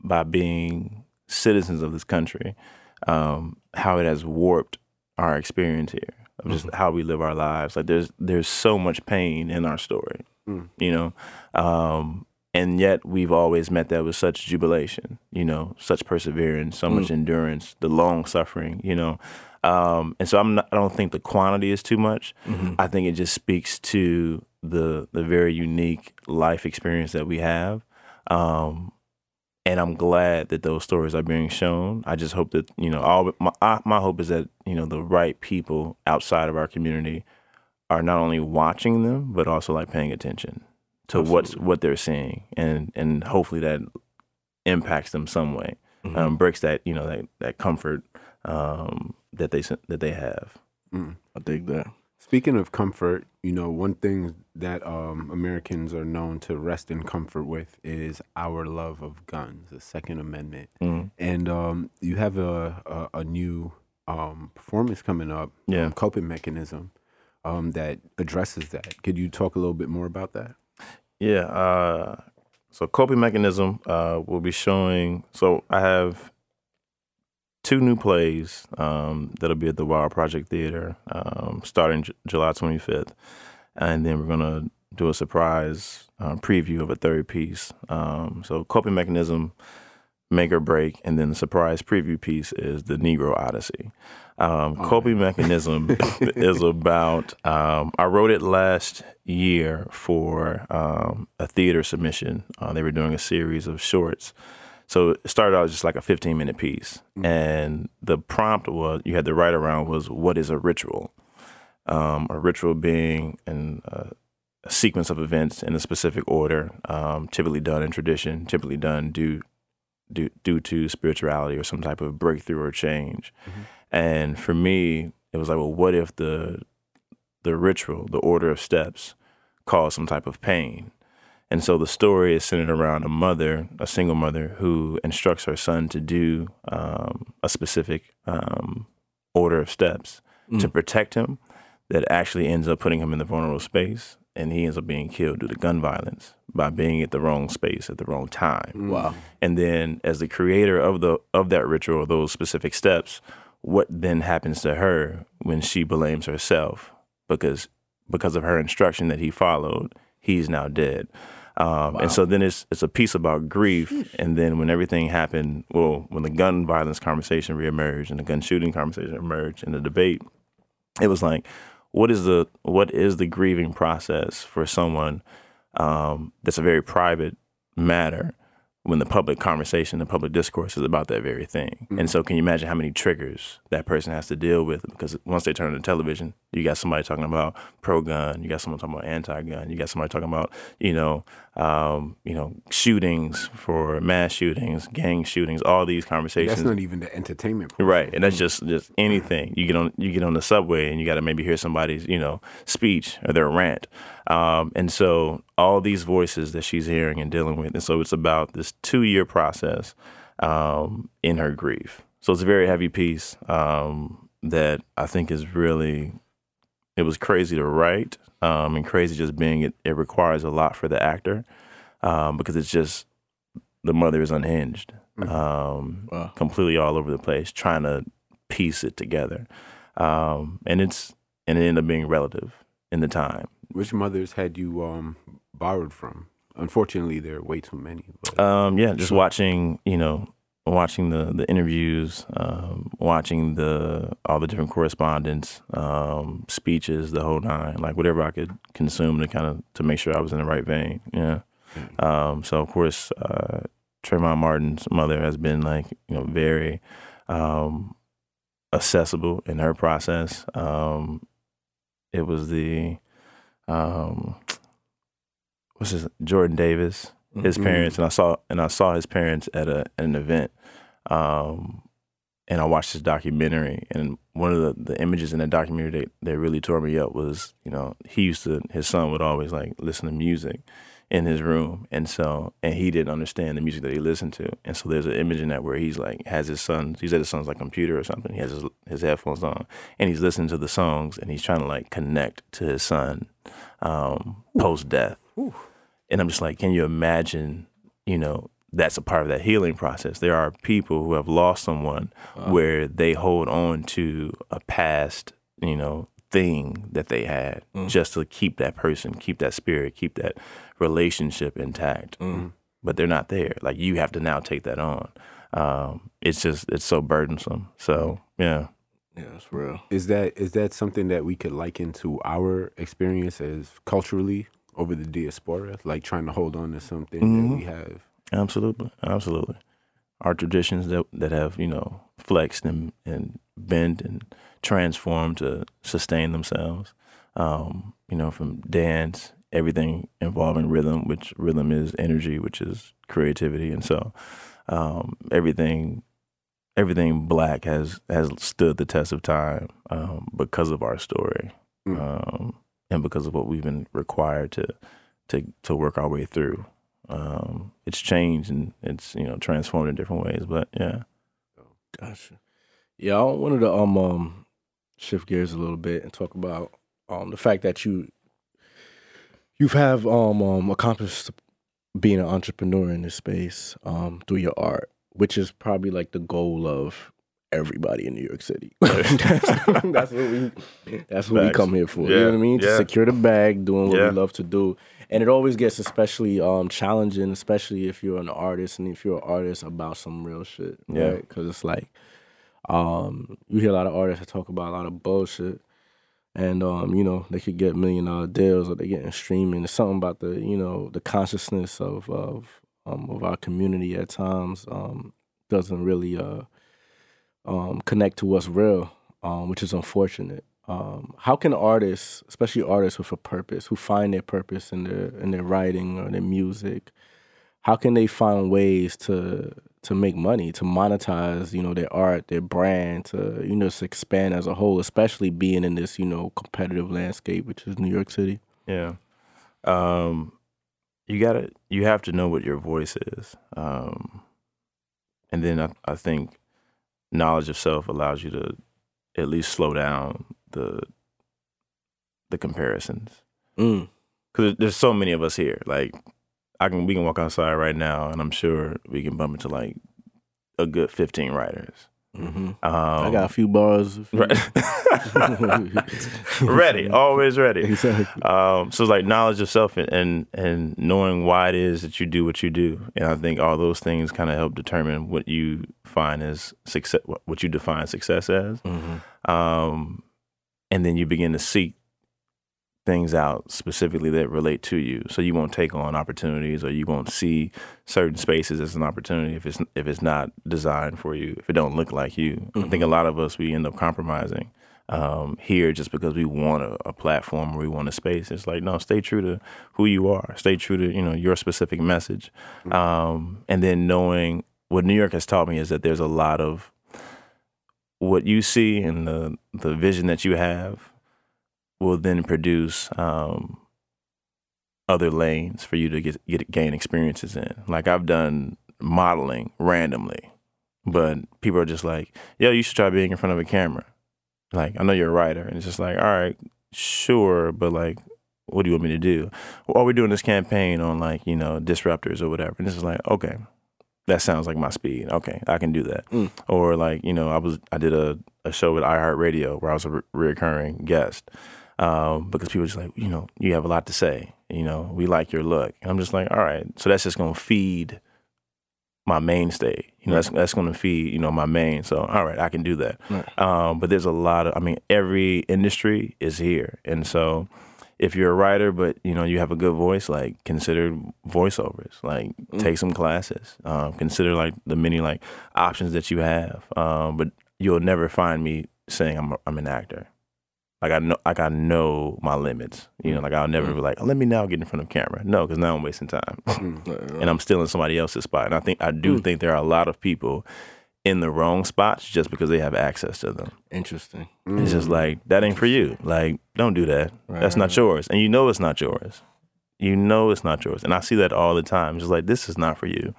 [0.04, 2.56] by being citizens of this country,
[3.08, 4.78] um, how it has warped
[5.18, 6.76] our experience here of just mm-hmm.
[6.76, 7.76] how we live our lives.
[7.76, 10.70] Like there's there's so much pain in our story, mm.
[10.78, 11.14] you know,
[11.54, 16.90] um, and yet we've always met that with such jubilation, you know, such perseverance, so
[16.90, 17.00] mm.
[17.00, 19.20] much endurance, the long suffering, you know.
[19.64, 22.36] Um, and so I'm not, I don't think the quantity is too much.
[22.46, 22.76] Mm-hmm.
[22.78, 27.82] I think it just speaks to the the very unique life experience that we have.
[28.28, 28.92] Um,
[29.66, 32.04] and I'm glad that those stories are being shown.
[32.06, 35.02] I just hope that you know all my my hope is that you know the
[35.02, 37.24] right people outside of our community
[37.90, 40.64] are not only watching them but also like paying attention
[41.08, 41.34] to Absolutely.
[41.34, 43.82] what's what they're seeing, and and hopefully that
[44.66, 46.18] impacts them some way, mm-hmm.
[46.18, 48.04] um, breaks that you know that that comfort
[48.46, 50.54] um, that they that they have.
[50.94, 51.88] Mm, I think that.
[52.26, 57.04] Speaking of comfort, you know, one thing that um, Americans are known to rest in
[57.04, 60.72] comfort with is our love of guns, the Second Amendment.
[60.82, 61.12] Mm.
[61.20, 62.82] And um, you have a,
[63.14, 63.74] a, a new
[64.08, 65.92] um, performance coming up, yeah.
[65.94, 66.90] coping mechanism
[67.44, 69.04] um, that addresses that.
[69.04, 70.56] Could you talk a little bit more about that?
[71.20, 71.42] Yeah.
[71.42, 72.22] Uh,
[72.72, 75.26] so, coping mechanism uh, will be showing.
[75.32, 76.32] So, I have
[77.66, 82.52] two new plays um, that'll be at the Wild Project Theater um, starting J- July
[82.52, 83.10] 25th.
[83.76, 87.74] And then we're going to do a surprise uh, preview of a third piece.
[87.90, 89.52] Um, so, Coping Mechanism
[90.32, 93.92] make or break, and then the surprise preview piece is the Negro Odyssey.
[94.38, 97.34] Um, Oh, coping mechanism is about.
[97.46, 102.44] Um, I wrote it last year for um, a theater submission.
[102.60, 104.34] Uh, they were doing a series of shorts.
[104.88, 107.02] So it started out just like a 15 minute piece.
[107.24, 111.12] And the prompt was you had to write around was what is a ritual?
[111.88, 114.10] Um, a ritual being an, uh,
[114.64, 119.12] a sequence of events in a specific order, um, typically done in tradition, typically done
[119.12, 119.42] due,
[120.12, 123.32] due, due to spirituality or some type of breakthrough or change.
[123.92, 126.62] And for me, it was like, well, what if the
[127.44, 129.14] the ritual, the order of steps,
[129.66, 130.92] caused some type of pain?
[131.52, 135.56] And so the story is centered around a mother, a single mother, who instructs her
[135.56, 138.88] son to do um, a specific um,
[139.34, 140.22] order of steps
[140.60, 141.40] to protect him
[141.90, 144.18] that actually ends up putting him in the vulnerable space.
[144.36, 147.48] And he ends up being killed due to gun violence by being at the wrong
[147.48, 148.90] space at the wrong time.
[148.90, 149.16] Wow.
[149.42, 153.22] And then, as the creator of the of that ritual, those specific steps,
[153.62, 156.92] what then happens to her when she blames herself
[157.30, 157.70] because
[158.10, 159.94] because of her instruction that he followed,
[160.26, 161.08] he's now dead.
[161.58, 165.64] Um, And so then it's it's a piece about grief, and then when everything happened,
[165.72, 169.80] well, when the gun violence conversation reemerged and the gun shooting conversation emerged in the
[169.80, 170.22] debate,
[171.00, 171.48] it was like,
[171.92, 175.22] what is the what is the grieving process for someone
[175.78, 177.38] um, that's a very private
[177.78, 178.34] matter
[178.86, 181.88] when the public conversation, the public discourse is about that very thing.
[181.90, 182.06] And mm-hmm.
[182.06, 184.84] so, can you imagine how many triggers that person has to deal with?
[184.84, 188.62] Because once they turn on the television, you got somebody talking about pro-gun, you got
[188.62, 191.26] someone talking about anti-gun, you got somebody talking about you know,
[191.58, 196.58] um, you know, shootings for mass shootings, gang shootings, all these conversations.
[196.58, 197.74] That's not even the entertainment.
[197.80, 199.54] Right, and that's just just anything.
[199.56, 202.06] You get on you get on the subway and you got to maybe hear somebody's
[202.08, 203.88] you know speech or their rant,
[204.28, 208.12] um, and so all these voices that she's hearing and dealing with, and so it's
[208.14, 209.96] about this two year process
[210.40, 212.02] um, in her grief.
[212.20, 216.14] So it's a very heavy piece um, that I think is really
[216.96, 219.74] it was crazy to write um, and crazy just being it.
[219.84, 221.46] It requires a lot for the actor
[222.02, 223.06] um, because it's just
[223.84, 224.94] the mother is unhinged,
[225.28, 226.32] um, Wow.
[226.36, 228.04] completely all over the place, trying to
[228.50, 229.48] piece it together,
[229.98, 231.14] um, and it's
[231.48, 232.54] and it ended up being relative
[232.92, 233.48] in the time.
[233.72, 235.16] Which mothers had you um,
[235.54, 236.28] borrowed from?
[236.56, 238.06] Unfortunately, there are way too many.
[238.22, 240.34] But Um, yeah, just watching, you know,
[240.66, 247.40] watching the the interviews, um, watching the all the different correspondence, um, speeches, the whole
[247.40, 250.40] nine, like whatever I could consume to kind of to make sure I was in
[250.40, 251.02] the right vein.
[251.14, 251.42] Yeah.
[252.00, 253.62] Um, so of course, uh,
[254.04, 256.82] Trayvon Martin's mother has been like you know very
[257.28, 257.96] um,
[258.74, 260.46] accessible in her process.
[260.54, 261.26] Um,
[262.12, 262.98] it was the
[263.68, 264.36] um,
[265.76, 267.64] what's his Jordan Davis, his Mhm.
[267.64, 270.52] parents, and I saw and I saw his parents at a at an event,
[271.10, 271.82] um,
[272.48, 273.88] and I watched his documentary.
[273.92, 277.14] And one of the, the images in that documentary that, that really tore me up
[277.16, 280.62] was, you know, he used to his son would always like listen to music
[281.12, 284.50] in his room, and so and he didn't understand the music that he listened to,
[284.66, 287.20] and so there's an image in that where he's like has his son, he's at
[287.20, 289.68] his son's like computer or something, he has his his headphones on,
[290.00, 293.28] and he's listening to the songs, and he's trying to like connect to his son
[293.84, 295.18] um, post death.
[296.16, 297.68] And I'm just like, can you imagine,
[298.06, 300.20] you know, that's a part of that healing process.
[300.20, 302.14] There are people who have lost someone
[302.48, 307.90] where they hold on to a past, you know, thing that they had mm.
[307.90, 310.38] just to keep that person, keep that spirit, keep that
[310.80, 312.18] relationship intact.
[312.20, 312.26] Mm.
[312.34, 312.48] Mm-hmm.
[312.82, 313.56] But they're not there.
[313.62, 315.10] Like you have to now take that on.
[315.52, 317.68] Um, it's just it's so burdensome.
[317.78, 318.68] So yeah.
[319.18, 319.82] Yeah, that's real.
[319.90, 324.48] is that is that something that we could liken to our experience as culturally
[324.78, 328.02] over the diaspora, like trying to hold on to something that we have?
[328.32, 329.56] Absolutely, absolutely.
[330.22, 334.24] Our traditions that that have you know flexed and and bent and
[334.62, 336.94] transformed to sustain themselves.
[337.36, 343.72] Um, you know, from dance, everything involving rhythm, which rhythm is energy, which is creativity,
[343.72, 344.14] and so
[344.70, 346.04] um, everything
[346.78, 351.52] everything black has has stood the test of time um, because of our story
[351.88, 352.00] Mm.
[352.02, 352.56] um,
[352.96, 354.66] and because of what we've been required to
[355.28, 356.66] to to work our way through.
[357.08, 361.04] Um, it's changed and it's you know transformed in different ways, but yeah.
[362.00, 362.40] Gotcha.
[362.98, 364.46] Yeah, I wanted to um um
[364.98, 366.74] shift gears a little bit and talk about
[367.10, 368.10] um the fact that you
[369.58, 371.30] you've have um um accomplished
[372.00, 376.20] being an entrepreneur in this space um through your art, which is probably like the
[376.20, 377.12] goal of
[377.56, 378.72] everybody in New York City.
[378.80, 379.16] that's,
[379.84, 380.52] that's what we
[381.10, 382.02] that's what we come here for.
[382.10, 382.60] You know what I mean?
[382.60, 384.10] To secure the bag, doing what Yeah.
[384.10, 384.78] we love to do.
[385.10, 389.18] And it always gets especially um, challenging, especially if you're an artist and if you're
[389.18, 390.80] an artist about some real shit.
[390.92, 391.04] Yeah.
[391.10, 391.28] Right?
[391.28, 391.88] Because it's like
[392.70, 395.62] um, you hear a lot of artists that talk about a lot of bullshit.
[396.38, 399.64] And um, you know, they could get million dollar deals or they getting streaming.
[399.64, 404.10] It's something about the, you know, the consciousness of of um, of our community at
[404.10, 405.14] times um,
[405.50, 406.42] doesn't really uh,
[407.46, 408.92] um, connect to what's real,
[409.24, 410.44] um, which is unfortunate.
[410.68, 415.08] Um, how can artists, especially artists with a purpose, who find their purpose in their
[415.20, 416.92] in their writing or their music,
[417.62, 419.54] how can they find ways to
[419.84, 424.34] to make money, to monetize, you know, their art, their brand, to you know, expand
[424.34, 428.10] as a whole, especially being in this you know competitive landscape, which is New York
[428.10, 428.40] City.
[428.68, 428.96] Yeah.
[429.64, 430.34] Um,
[431.08, 433.36] you gotta you have to know what your voice is.
[433.56, 434.22] Um,
[435.32, 436.40] and then I, I think
[437.12, 438.56] knowledge of self allows you to
[439.18, 440.82] at least slow down the
[442.30, 443.22] the comparisons.
[443.58, 443.90] Mm.
[444.34, 445.62] Cause there's so many of us here.
[445.66, 445.94] Like
[446.60, 449.48] I can we can walk outside right now and I'm sure we can bump into
[449.48, 449.76] like
[450.58, 451.88] a good 15 writers.
[452.16, 454.00] Hmm Um, I got a few bars.
[454.14, 454.32] Right.
[456.42, 457.62] ready, always ready.
[457.64, 458.22] exactly.
[458.24, 462.00] Um, so it's like knowledge of self and, and and knowing why it is that
[462.00, 465.10] you do what you do, and I think all those things kind of help determine
[465.10, 468.96] what you find as success, what you define success as, hmm
[469.30, 470.04] um,
[470.72, 471.76] and then you begin to seek
[472.86, 475.04] things out specifically that relate to you.
[475.10, 477.52] So you won't take on opportunities, or you won't see
[477.86, 481.54] certain spaces as an opportunity if it's if it's not designed for you, if it
[481.54, 482.52] don't look like you.
[482.56, 484.52] I think a lot of us we end up compromising
[484.90, 488.30] um, here just because we want a, a platform or we want a space.
[488.30, 489.40] It's like no, stay true to
[489.74, 490.36] who you are.
[490.38, 492.32] Stay true to you know your specific message,
[492.72, 496.40] um, and then knowing what New York has taught me is that there's a lot
[496.40, 496.72] of
[498.00, 500.92] what you see and the the vision that you have
[501.86, 503.58] will then produce um,
[504.88, 507.64] other lanes for you to get, get gain experiences in.
[507.68, 510.32] Like I've done modeling randomly,
[510.86, 513.86] but people are just like, "Yo, you should try being in front of a camera."
[514.54, 516.38] Like I know you're a writer, and it's just like, "All right,
[516.72, 517.98] sure," but like,
[518.48, 519.30] what do you want me to do?
[519.68, 522.84] Well, we're doing this campaign on like you know disruptors or whatever, and this is
[522.84, 523.38] like, okay,
[524.08, 525.10] that sounds like my speed.
[525.10, 526.06] Okay, I can do that.
[526.12, 526.30] Mm.
[526.48, 529.74] Or like you know, I was I did a, a show with iHeartRadio where I
[529.74, 531.30] was a re- recurring guest
[531.80, 534.34] um, because people are just like you know you have a lot to say.
[534.50, 535.74] You know, we like your look.
[535.82, 538.00] And I'm just like, all right, so that's just gonna feed
[539.06, 539.92] my mainstay.
[540.02, 541.84] You know, that's that's gonna feed you know my main.
[541.84, 543.00] So all right, I can do that.
[543.10, 543.40] Right.
[543.40, 547.48] Um, but there's a lot of, I mean, every industry is here, and so
[547.98, 550.96] if you're a writer, but you know you have a good voice, like consider
[551.28, 555.24] voiceovers, like take some classes, um, consider like the many like
[555.56, 556.64] options that you have.
[556.76, 560.08] Um, but you'll never find me saying I'm a, I'm an actor.
[560.86, 562.90] Like I know, like I know my limits.
[563.04, 563.24] You know, mm.
[563.24, 563.76] like I'll never mm.
[563.78, 565.24] be like, let me now get in front of camera.
[565.24, 567.20] No, because now I'm wasting time, mm.
[567.22, 568.46] and I'm still in somebody else's spot.
[568.46, 570.46] And I think I do think there are a lot of people
[571.04, 573.50] in the wrong spots just because they have access to them.
[573.72, 574.30] Interesting.
[574.46, 575.98] It's just like that ain't for you.
[576.04, 577.12] Like, don't do that.
[577.30, 579.24] That's not yours, and you know it's not yours.
[579.80, 581.96] You know it's not yours, and I see that all the time.
[581.96, 583.16] It's just like this is not for you.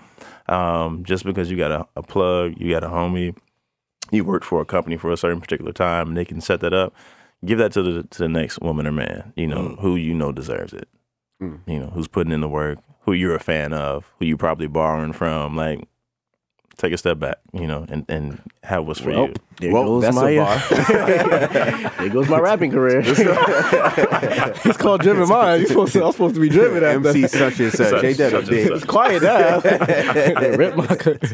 [0.48, 3.37] Um, just because you got a, a plug, you got a homie,
[4.12, 6.72] you worked for a company for a certain particular time, and they can set that
[6.72, 6.94] up.
[7.44, 9.33] Give that to the to the next woman or man.
[9.37, 10.88] You know who you know deserves it.
[11.42, 11.61] Mm.
[11.66, 14.66] You know who's putting in the work, who you're a fan of, who you're probably
[14.68, 15.55] borrowing from.
[15.55, 15.87] Like,
[16.79, 17.37] take a step back.
[17.53, 19.35] You know, and and have what's for Well, you.
[19.61, 20.59] there Well, goes that's a my bar.
[21.99, 23.03] there goes my rapping career.
[23.05, 25.62] it's called Driven Mind.
[25.62, 27.90] You supposed to, I'm supposed to be driven at MC such and such.
[27.90, 28.66] Such- Ain't that a such and big?
[28.68, 28.77] such.
[28.77, 29.61] It's quiet now.
[30.57, 31.33] Rip my cuts.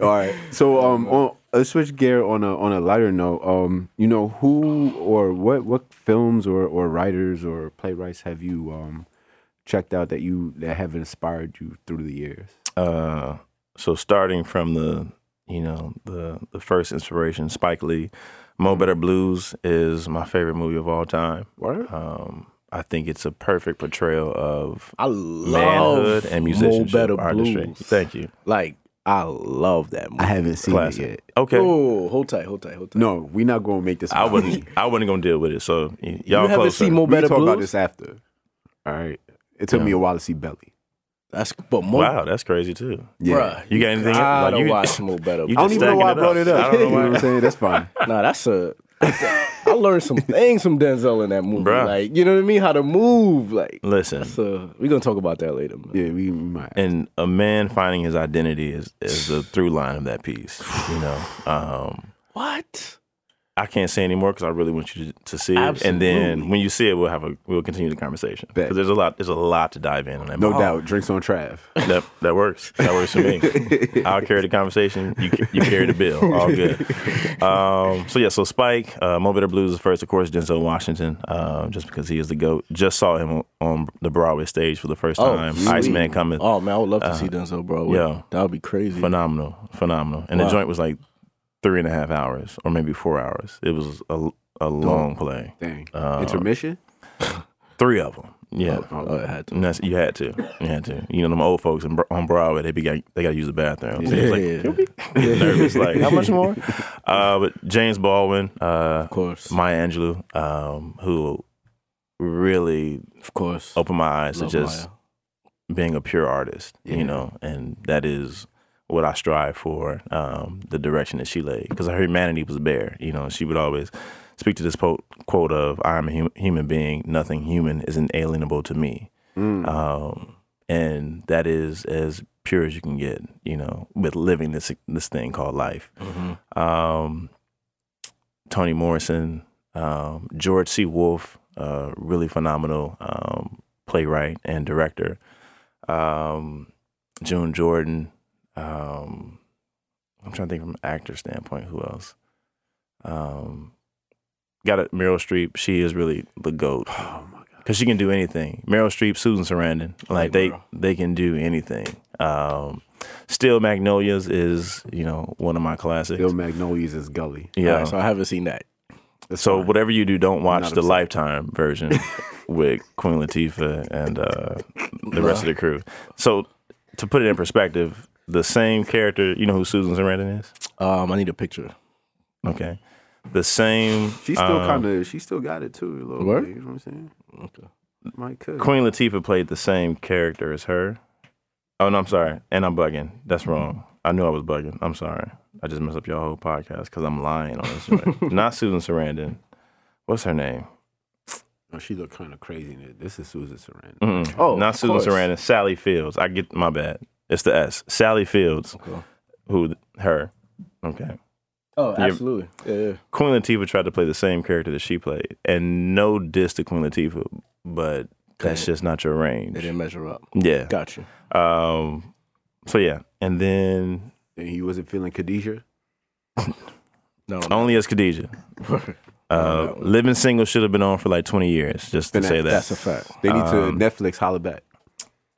[0.00, 0.34] All right.
[0.50, 3.40] So um, on, let's switch gear on a on a lighter note.
[3.44, 8.72] Um, you know who or what what films or or writers or playwrights have you
[8.72, 9.06] um
[9.64, 12.48] checked out that you that have inspired you through the years?
[12.76, 13.38] uh
[13.76, 15.06] so starting from the
[15.46, 18.10] you know the the first inspiration spike lee
[18.58, 21.92] mo better blues is my favorite movie of all time What?
[21.92, 27.20] um i think it's a perfect portrayal of I love manhood and Mo musicianship Better
[27.20, 27.78] artistry Blues.
[27.78, 28.76] thank you Like
[29.06, 30.22] I love that movie.
[30.24, 31.20] I haven't seen classic it yet.
[31.36, 32.98] okay Oh, hold tight, hold tight, hold tight.
[32.98, 34.10] No, we're not going to make this.
[34.12, 36.84] i wasn't i wasn't gonna deal with it so y- you y'all haven't closer.
[36.86, 37.48] seen Mo We Better talk Blues?
[37.50, 38.16] about this after.
[38.86, 39.20] All right.
[39.60, 40.72] It took me a while to see Belly.
[41.30, 41.98] That's but Mo.
[41.98, 43.34] wow that's crazy too Yeah.
[43.36, 45.44] Bruh, You got anything- I like, don't you- watch Mo Better.
[45.48, 46.36] you I don't just even know why I stacking it brought up.
[46.36, 46.64] it up.
[46.64, 47.04] I don't know you know why.
[47.08, 47.40] what I'm saying?
[47.40, 47.88] That's fine.
[48.08, 48.74] Nah, that's a.
[49.04, 51.64] I I learned some things from Denzel in that movie.
[51.64, 51.86] Bruh.
[51.86, 52.60] Like, you know what I mean?
[52.60, 53.52] How to move.
[53.52, 55.76] Like, Listen, so we're gonna talk about that later.
[55.78, 55.90] Man.
[55.94, 56.72] Yeah, we, we might.
[56.76, 60.62] and a man finding his identity is is the through line of that piece.
[60.90, 62.98] You know, um, What?
[63.56, 66.48] I can't say anymore because I really want you to, to see it, and then
[66.48, 69.16] when you see it, we'll have a we'll continue the conversation because there's a lot
[69.16, 70.40] there's a lot to dive in on that.
[70.40, 71.60] no doubt, drinks on Trav.
[71.76, 72.72] That that works.
[72.78, 73.40] That works for me.
[74.04, 75.14] I'll carry the conversation.
[75.18, 76.34] You you carry the bill.
[76.34, 76.80] All good.
[77.42, 78.28] Um, so yeah.
[78.28, 80.30] So Spike, uh, Mo Better Blues is first, of course.
[80.30, 82.64] Denzel Washington, uh, just because he is the goat.
[82.72, 85.54] Just saw him on, on the Broadway stage for the first Oh, time.
[85.54, 85.68] really?
[85.68, 86.38] Iceman Cometh.
[86.40, 87.88] Oh man, I would love to see Denzel, bro.
[87.90, 88.22] Uh, yeah.
[88.30, 89.00] that would be crazy.
[89.00, 90.24] Phenomenal, phenomenal.
[90.28, 90.46] And Wow.
[90.46, 90.96] the joint was like
[91.64, 93.58] three and a half hours, or maybe four hours.
[93.62, 94.28] It was a,
[94.60, 95.54] a long play.
[95.60, 95.88] Dang.
[95.94, 96.76] Uh, Intermission?
[97.78, 98.28] Three of them.
[98.52, 98.78] Yeah.
[98.92, 99.54] Oh, it had to.
[99.54, 100.32] And that's, you had to.
[100.60, 101.04] You had to.
[101.10, 103.46] You know, them old folks in, on Broadway, they be got, they got to use
[103.46, 104.06] the bathroom.
[104.06, 104.42] So it's like,
[105.16, 105.22] Yeah.
[105.26, 105.74] get nervous.
[105.74, 106.54] Like, how much more?
[107.06, 111.44] Uh, but James Baldwin, uh, Of course, Maya Angelou, um, who
[112.20, 113.72] really of course.
[113.76, 115.74] opened my eyes Love to just Maya.
[115.74, 116.96] being a pure artist, Yeah.
[116.96, 118.46] you know, and that is
[118.88, 121.68] what I strive for, um, the direction that she laid.
[121.68, 123.90] Because her humanity was bare, you know, she would always
[124.36, 127.96] speak to this po- quote of, I am a hum- human being, nothing human is
[127.96, 129.10] inalienable to me.
[129.36, 129.66] Mm.
[129.66, 130.36] Um,
[130.68, 135.08] and that is as pure as you can get, you know, with living this this
[135.08, 135.90] thing called life.
[135.98, 136.38] Mhm.
[136.58, 137.30] Um,
[138.50, 140.84] Toni Morrison, um, George C.
[140.84, 145.18] Wolfe, uh, really phenomenal um, playwright and director.
[145.88, 146.68] Um,
[147.22, 148.10] June Jordan.
[148.56, 149.38] Um,
[150.24, 151.64] I'm trying to think from an actor standpoint.
[151.66, 152.14] Who else?
[153.04, 153.72] Um,
[154.66, 154.92] got it.
[154.92, 155.56] Meryl Streep.
[155.56, 157.46] She is really the goat Oh my God.
[157.58, 158.62] because she can do anything.
[158.66, 160.62] Meryl Streep, Susan Sarandon, like Right, they bro.
[160.72, 161.86] they can do anything.
[162.20, 162.80] Um,
[163.28, 166.18] Steel Magnolias is you know one of my classics.
[166.18, 167.50] Bill Magnolias is Gully.
[167.56, 167.72] yeah.
[167.72, 168.64] Right, so I haven't seen that.
[169.28, 169.66] That's So fine.
[169.66, 170.82] whatever you do, don't watch the.
[170.82, 171.90] Lifetime version
[172.48, 174.54] with Queen Latifah and uh,
[175.12, 175.80] the rest of the crew.
[176.16, 176.46] So
[176.98, 180.52] to put it in perspective, the same character, you know who Susan Sarandon is?
[180.78, 181.74] Um, I need a picture.
[182.46, 182.78] Okay,
[183.32, 184.10] the same.
[184.24, 185.86] She still um, kind of, she still got it too.
[185.86, 186.44] A little Word?
[186.44, 187.10] bit, you know what I'm saying?
[187.44, 187.68] Okay.
[188.16, 188.60] Might could.
[188.60, 190.98] Queen Latifah played the same character as her.
[191.80, 193.10] Oh no, I'm sorry, and I'm bugging.
[193.24, 193.84] That's wrong.
[194.04, 194.76] I knew I was bugging.
[194.82, 195.30] I'm sorry.
[195.62, 197.86] I just messed up your whole podcast because I'm lying on this.
[197.86, 198.22] joint.
[198.32, 199.36] Not Susan Sarandon.
[200.04, 200.66] What's her name?
[201.72, 202.74] Oh, she looked kind of crazy.
[202.74, 203.00] in it.
[203.00, 203.98] This is Susan Sarandon.
[203.98, 204.38] Mm-mm.
[204.38, 205.06] Oh, not Susan course.
[205.06, 205.38] Sarandon.
[205.38, 206.18] Sally Fields.
[206.18, 206.98] I get my bad.
[207.28, 207.82] It's the S.
[207.88, 208.74] Sally Fields.
[208.74, 209.02] Okay.
[209.48, 209.74] Who?
[209.98, 210.32] Her.
[210.84, 211.18] Okay.
[211.76, 212.48] Oh, absolutely.
[212.66, 212.92] Yeah, yeah.
[213.10, 216.64] Queen Latifah tried to play the same character that she played, and no diss to
[216.64, 217.26] Queen Latifah,
[217.64, 218.08] but
[218.38, 219.54] that's just not your range.
[219.54, 220.22] They didn't measure up.
[220.34, 220.64] Yeah.
[220.66, 221.06] gotcha.
[221.32, 222.14] Um.
[222.66, 225.64] So yeah, and then And he wasn't feeling Khadijah.
[227.26, 227.56] No, no.
[227.56, 228.28] only as Khadijah.
[229.30, 229.72] Uh.
[229.78, 232.50] Living Single should have been on for like 20 years, just to Been say that.
[232.50, 233.10] That's a fact.
[233.22, 234.62] They need to Um, Netflix holla back.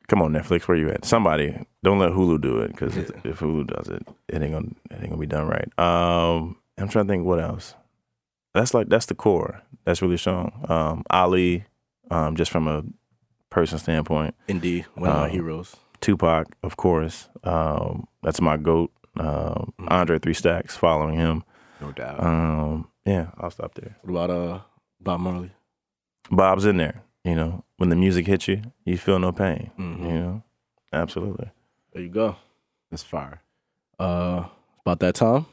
[0.08, 1.04] Come on, Netflix, where you at?
[1.04, 4.68] Somebody, don't let Hulu do it because if, if Hulu does it, it ain't gonna
[4.90, 5.68] it ain't gonna be done right.
[5.78, 7.74] Um, I'm trying to think what else.
[8.54, 9.62] That's like that's the core.
[9.84, 10.64] That's really strong.
[10.68, 11.64] Um, Ali,
[12.10, 12.84] um, just from a
[13.50, 14.34] person standpoint.
[14.48, 15.74] Indeed, one of my Um, heroes.
[16.00, 17.28] Tupac, of course.
[17.42, 18.92] Um, that's my goat.
[19.18, 21.42] Um, Andre Three Stacks, following him.
[21.80, 22.22] No doubt.
[22.22, 23.96] Um, yeah, I'll stop there.
[24.02, 24.60] What about uh
[25.00, 25.50] Bob Marley?
[26.30, 27.02] Bob's in there.
[27.26, 29.70] You know, when the music hits you, you feel no pain.
[29.78, 30.00] Mhm.
[30.00, 30.42] You know,
[30.92, 31.50] absolutely.
[31.92, 32.36] There you go.
[32.90, 33.42] That's fire.
[33.98, 34.44] Uh,
[34.84, 35.46] about that time.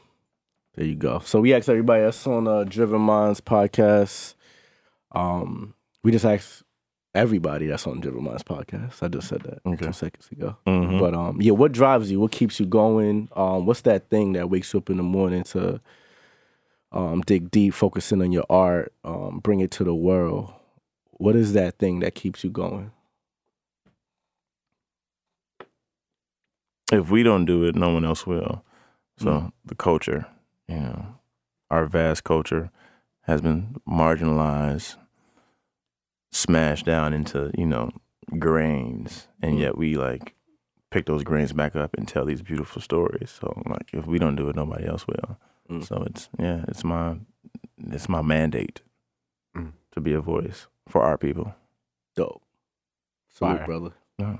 [0.76, 1.18] There you go.
[1.20, 4.34] So we asked everybody that's on uh, Driven Minds podcast.
[5.12, 6.62] Um, we just asked
[7.14, 9.02] everybody that's on Driven Minds podcast.
[9.02, 9.86] I just said that Okay.
[9.86, 10.56] two seconds ago.
[10.66, 11.00] Mhm.
[11.00, 12.20] But um, yeah, what drives you?
[12.20, 13.28] What keeps you going?
[13.34, 15.80] Um, what's that thing that wakes you up in the morning to
[16.92, 20.52] um, dig deep, focusing on your art, um, bring it to the world?
[21.18, 22.90] What is that thing that keeps you going?
[26.92, 28.62] if we don't do it, no one else will.
[29.18, 29.52] So Mm.
[29.64, 30.26] the culture,
[30.68, 31.18] you know,
[31.70, 32.70] our vast culture
[33.22, 34.96] has been marginalized,
[36.30, 37.90] smashed down into, you know,
[38.38, 39.28] grains.
[39.42, 39.60] And Mm.
[39.60, 40.34] yet we like
[40.90, 43.30] pick those grains back up and tell these beautiful stories.
[43.30, 45.38] So like if we don't do it, nobody else will.
[45.70, 45.84] Mm.
[45.84, 47.16] So it's yeah, it's my
[47.78, 48.82] it's my mandate
[49.56, 49.72] Mm.
[49.94, 51.54] To be a voice for our people.
[52.14, 52.42] Dope.
[53.30, 53.66] Salute, Fire.
[53.66, 53.90] brother.
[54.18, 54.36] Yeah.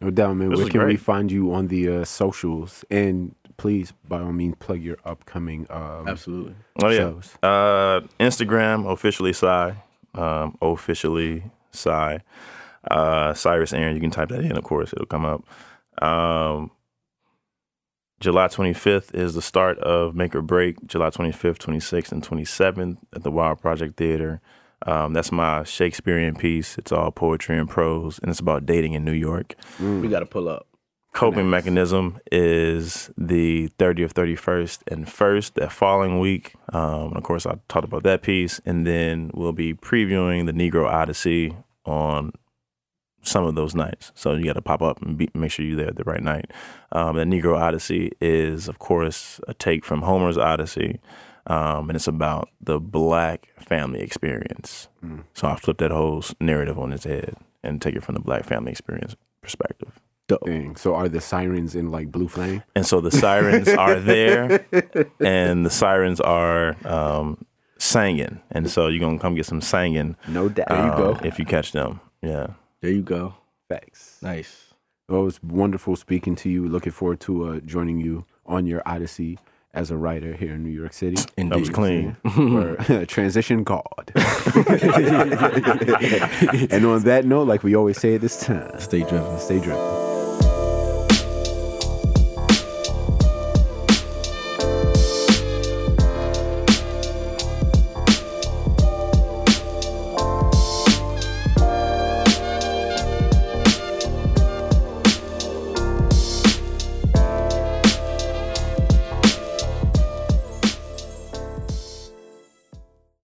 [0.00, 0.50] No doubt, man.
[0.50, 2.84] This Where was can we find you on the uh, socials?
[2.90, 6.54] And please, by all means, plug your upcoming um, Absolutely.
[6.82, 6.98] Oh yeah.
[6.98, 7.36] shows.
[7.42, 9.72] Uh, Instagram officially Psy,
[10.14, 11.42] um, officially
[11.72, 12.18] Psy,
[12.90, 13.94] uh, Cyrus Aaron.
[13.94, 15.44] You can type that in, of course, it'll come up.
[16.02, 16.70] Um,
[18.20, 20.86] July 25th is the start of Make or Break.
[20.86, 24.40] July 25th, 26th, and 27th at the Wild Project Theater.
[24.86, 26.78] Um, that's my Shakespearean piece.
[26.78, 29.54] It's all poetry and prose, and it's about dating in New York.
[29.80, 30.66] We got to pull up.
[31.14, 36.54] Coping mechanism is the 30th, 31st, and 1st that following week.
[36.72, 40.86] Um, of course, I talked about that piece, and then we'll be previewing the Negro
[40.86, 42.32] Odyssey on
[43.22, 44.12] some of those nights.
[44.14, 46.52] So you got to pop up and be, make sure you're there the right night.
[46.92, 51.00] Um, the Negro Odyssey is, of course, a take from Homer's Odyssey,
[51.48, 54.88] um, and it's about the black family experience.
[55.34, 58.44] So I flip that whole narrative on its head and take it from the black
[58.44, 59.98] family experience perspective.
[60.28, 60.76] Dang.
[60.76, 62.62] So are the sirens in like Blue Flame?
[62.76, 64.66] And so the sirens are there,
[65.20, 67.46] and the sirens are um,
[67.78, 68.40] singing.
[68.50, 70.16] And so you're gonna come get some singing.
[70.28, 70.68] No doubt.
[70.68, 71.20] There um, you go.
[71.24, 72.00] if you catch them.
[72.20, 72.48] Yeah.
[72.82, 73.34] There you go.
[73.70, 74.18] Facts.
[74.20, 74.66] Nice.
[75.08, 76.68] Well, it was wonderful speaking to you.
[76.68, 79.38] Looking forward to uh, joining you on your odyssey
[79.74, 81.16] as a writer here in New York City.
[81.36, 81.52] Indeed.
[81.52, 82.16] That was clean.
[82.38, 83.82] or transition God.
[86.70, 89.38] and on that note, like we always say at this time, Stay driven.
[89.38, 90.07] stay driven.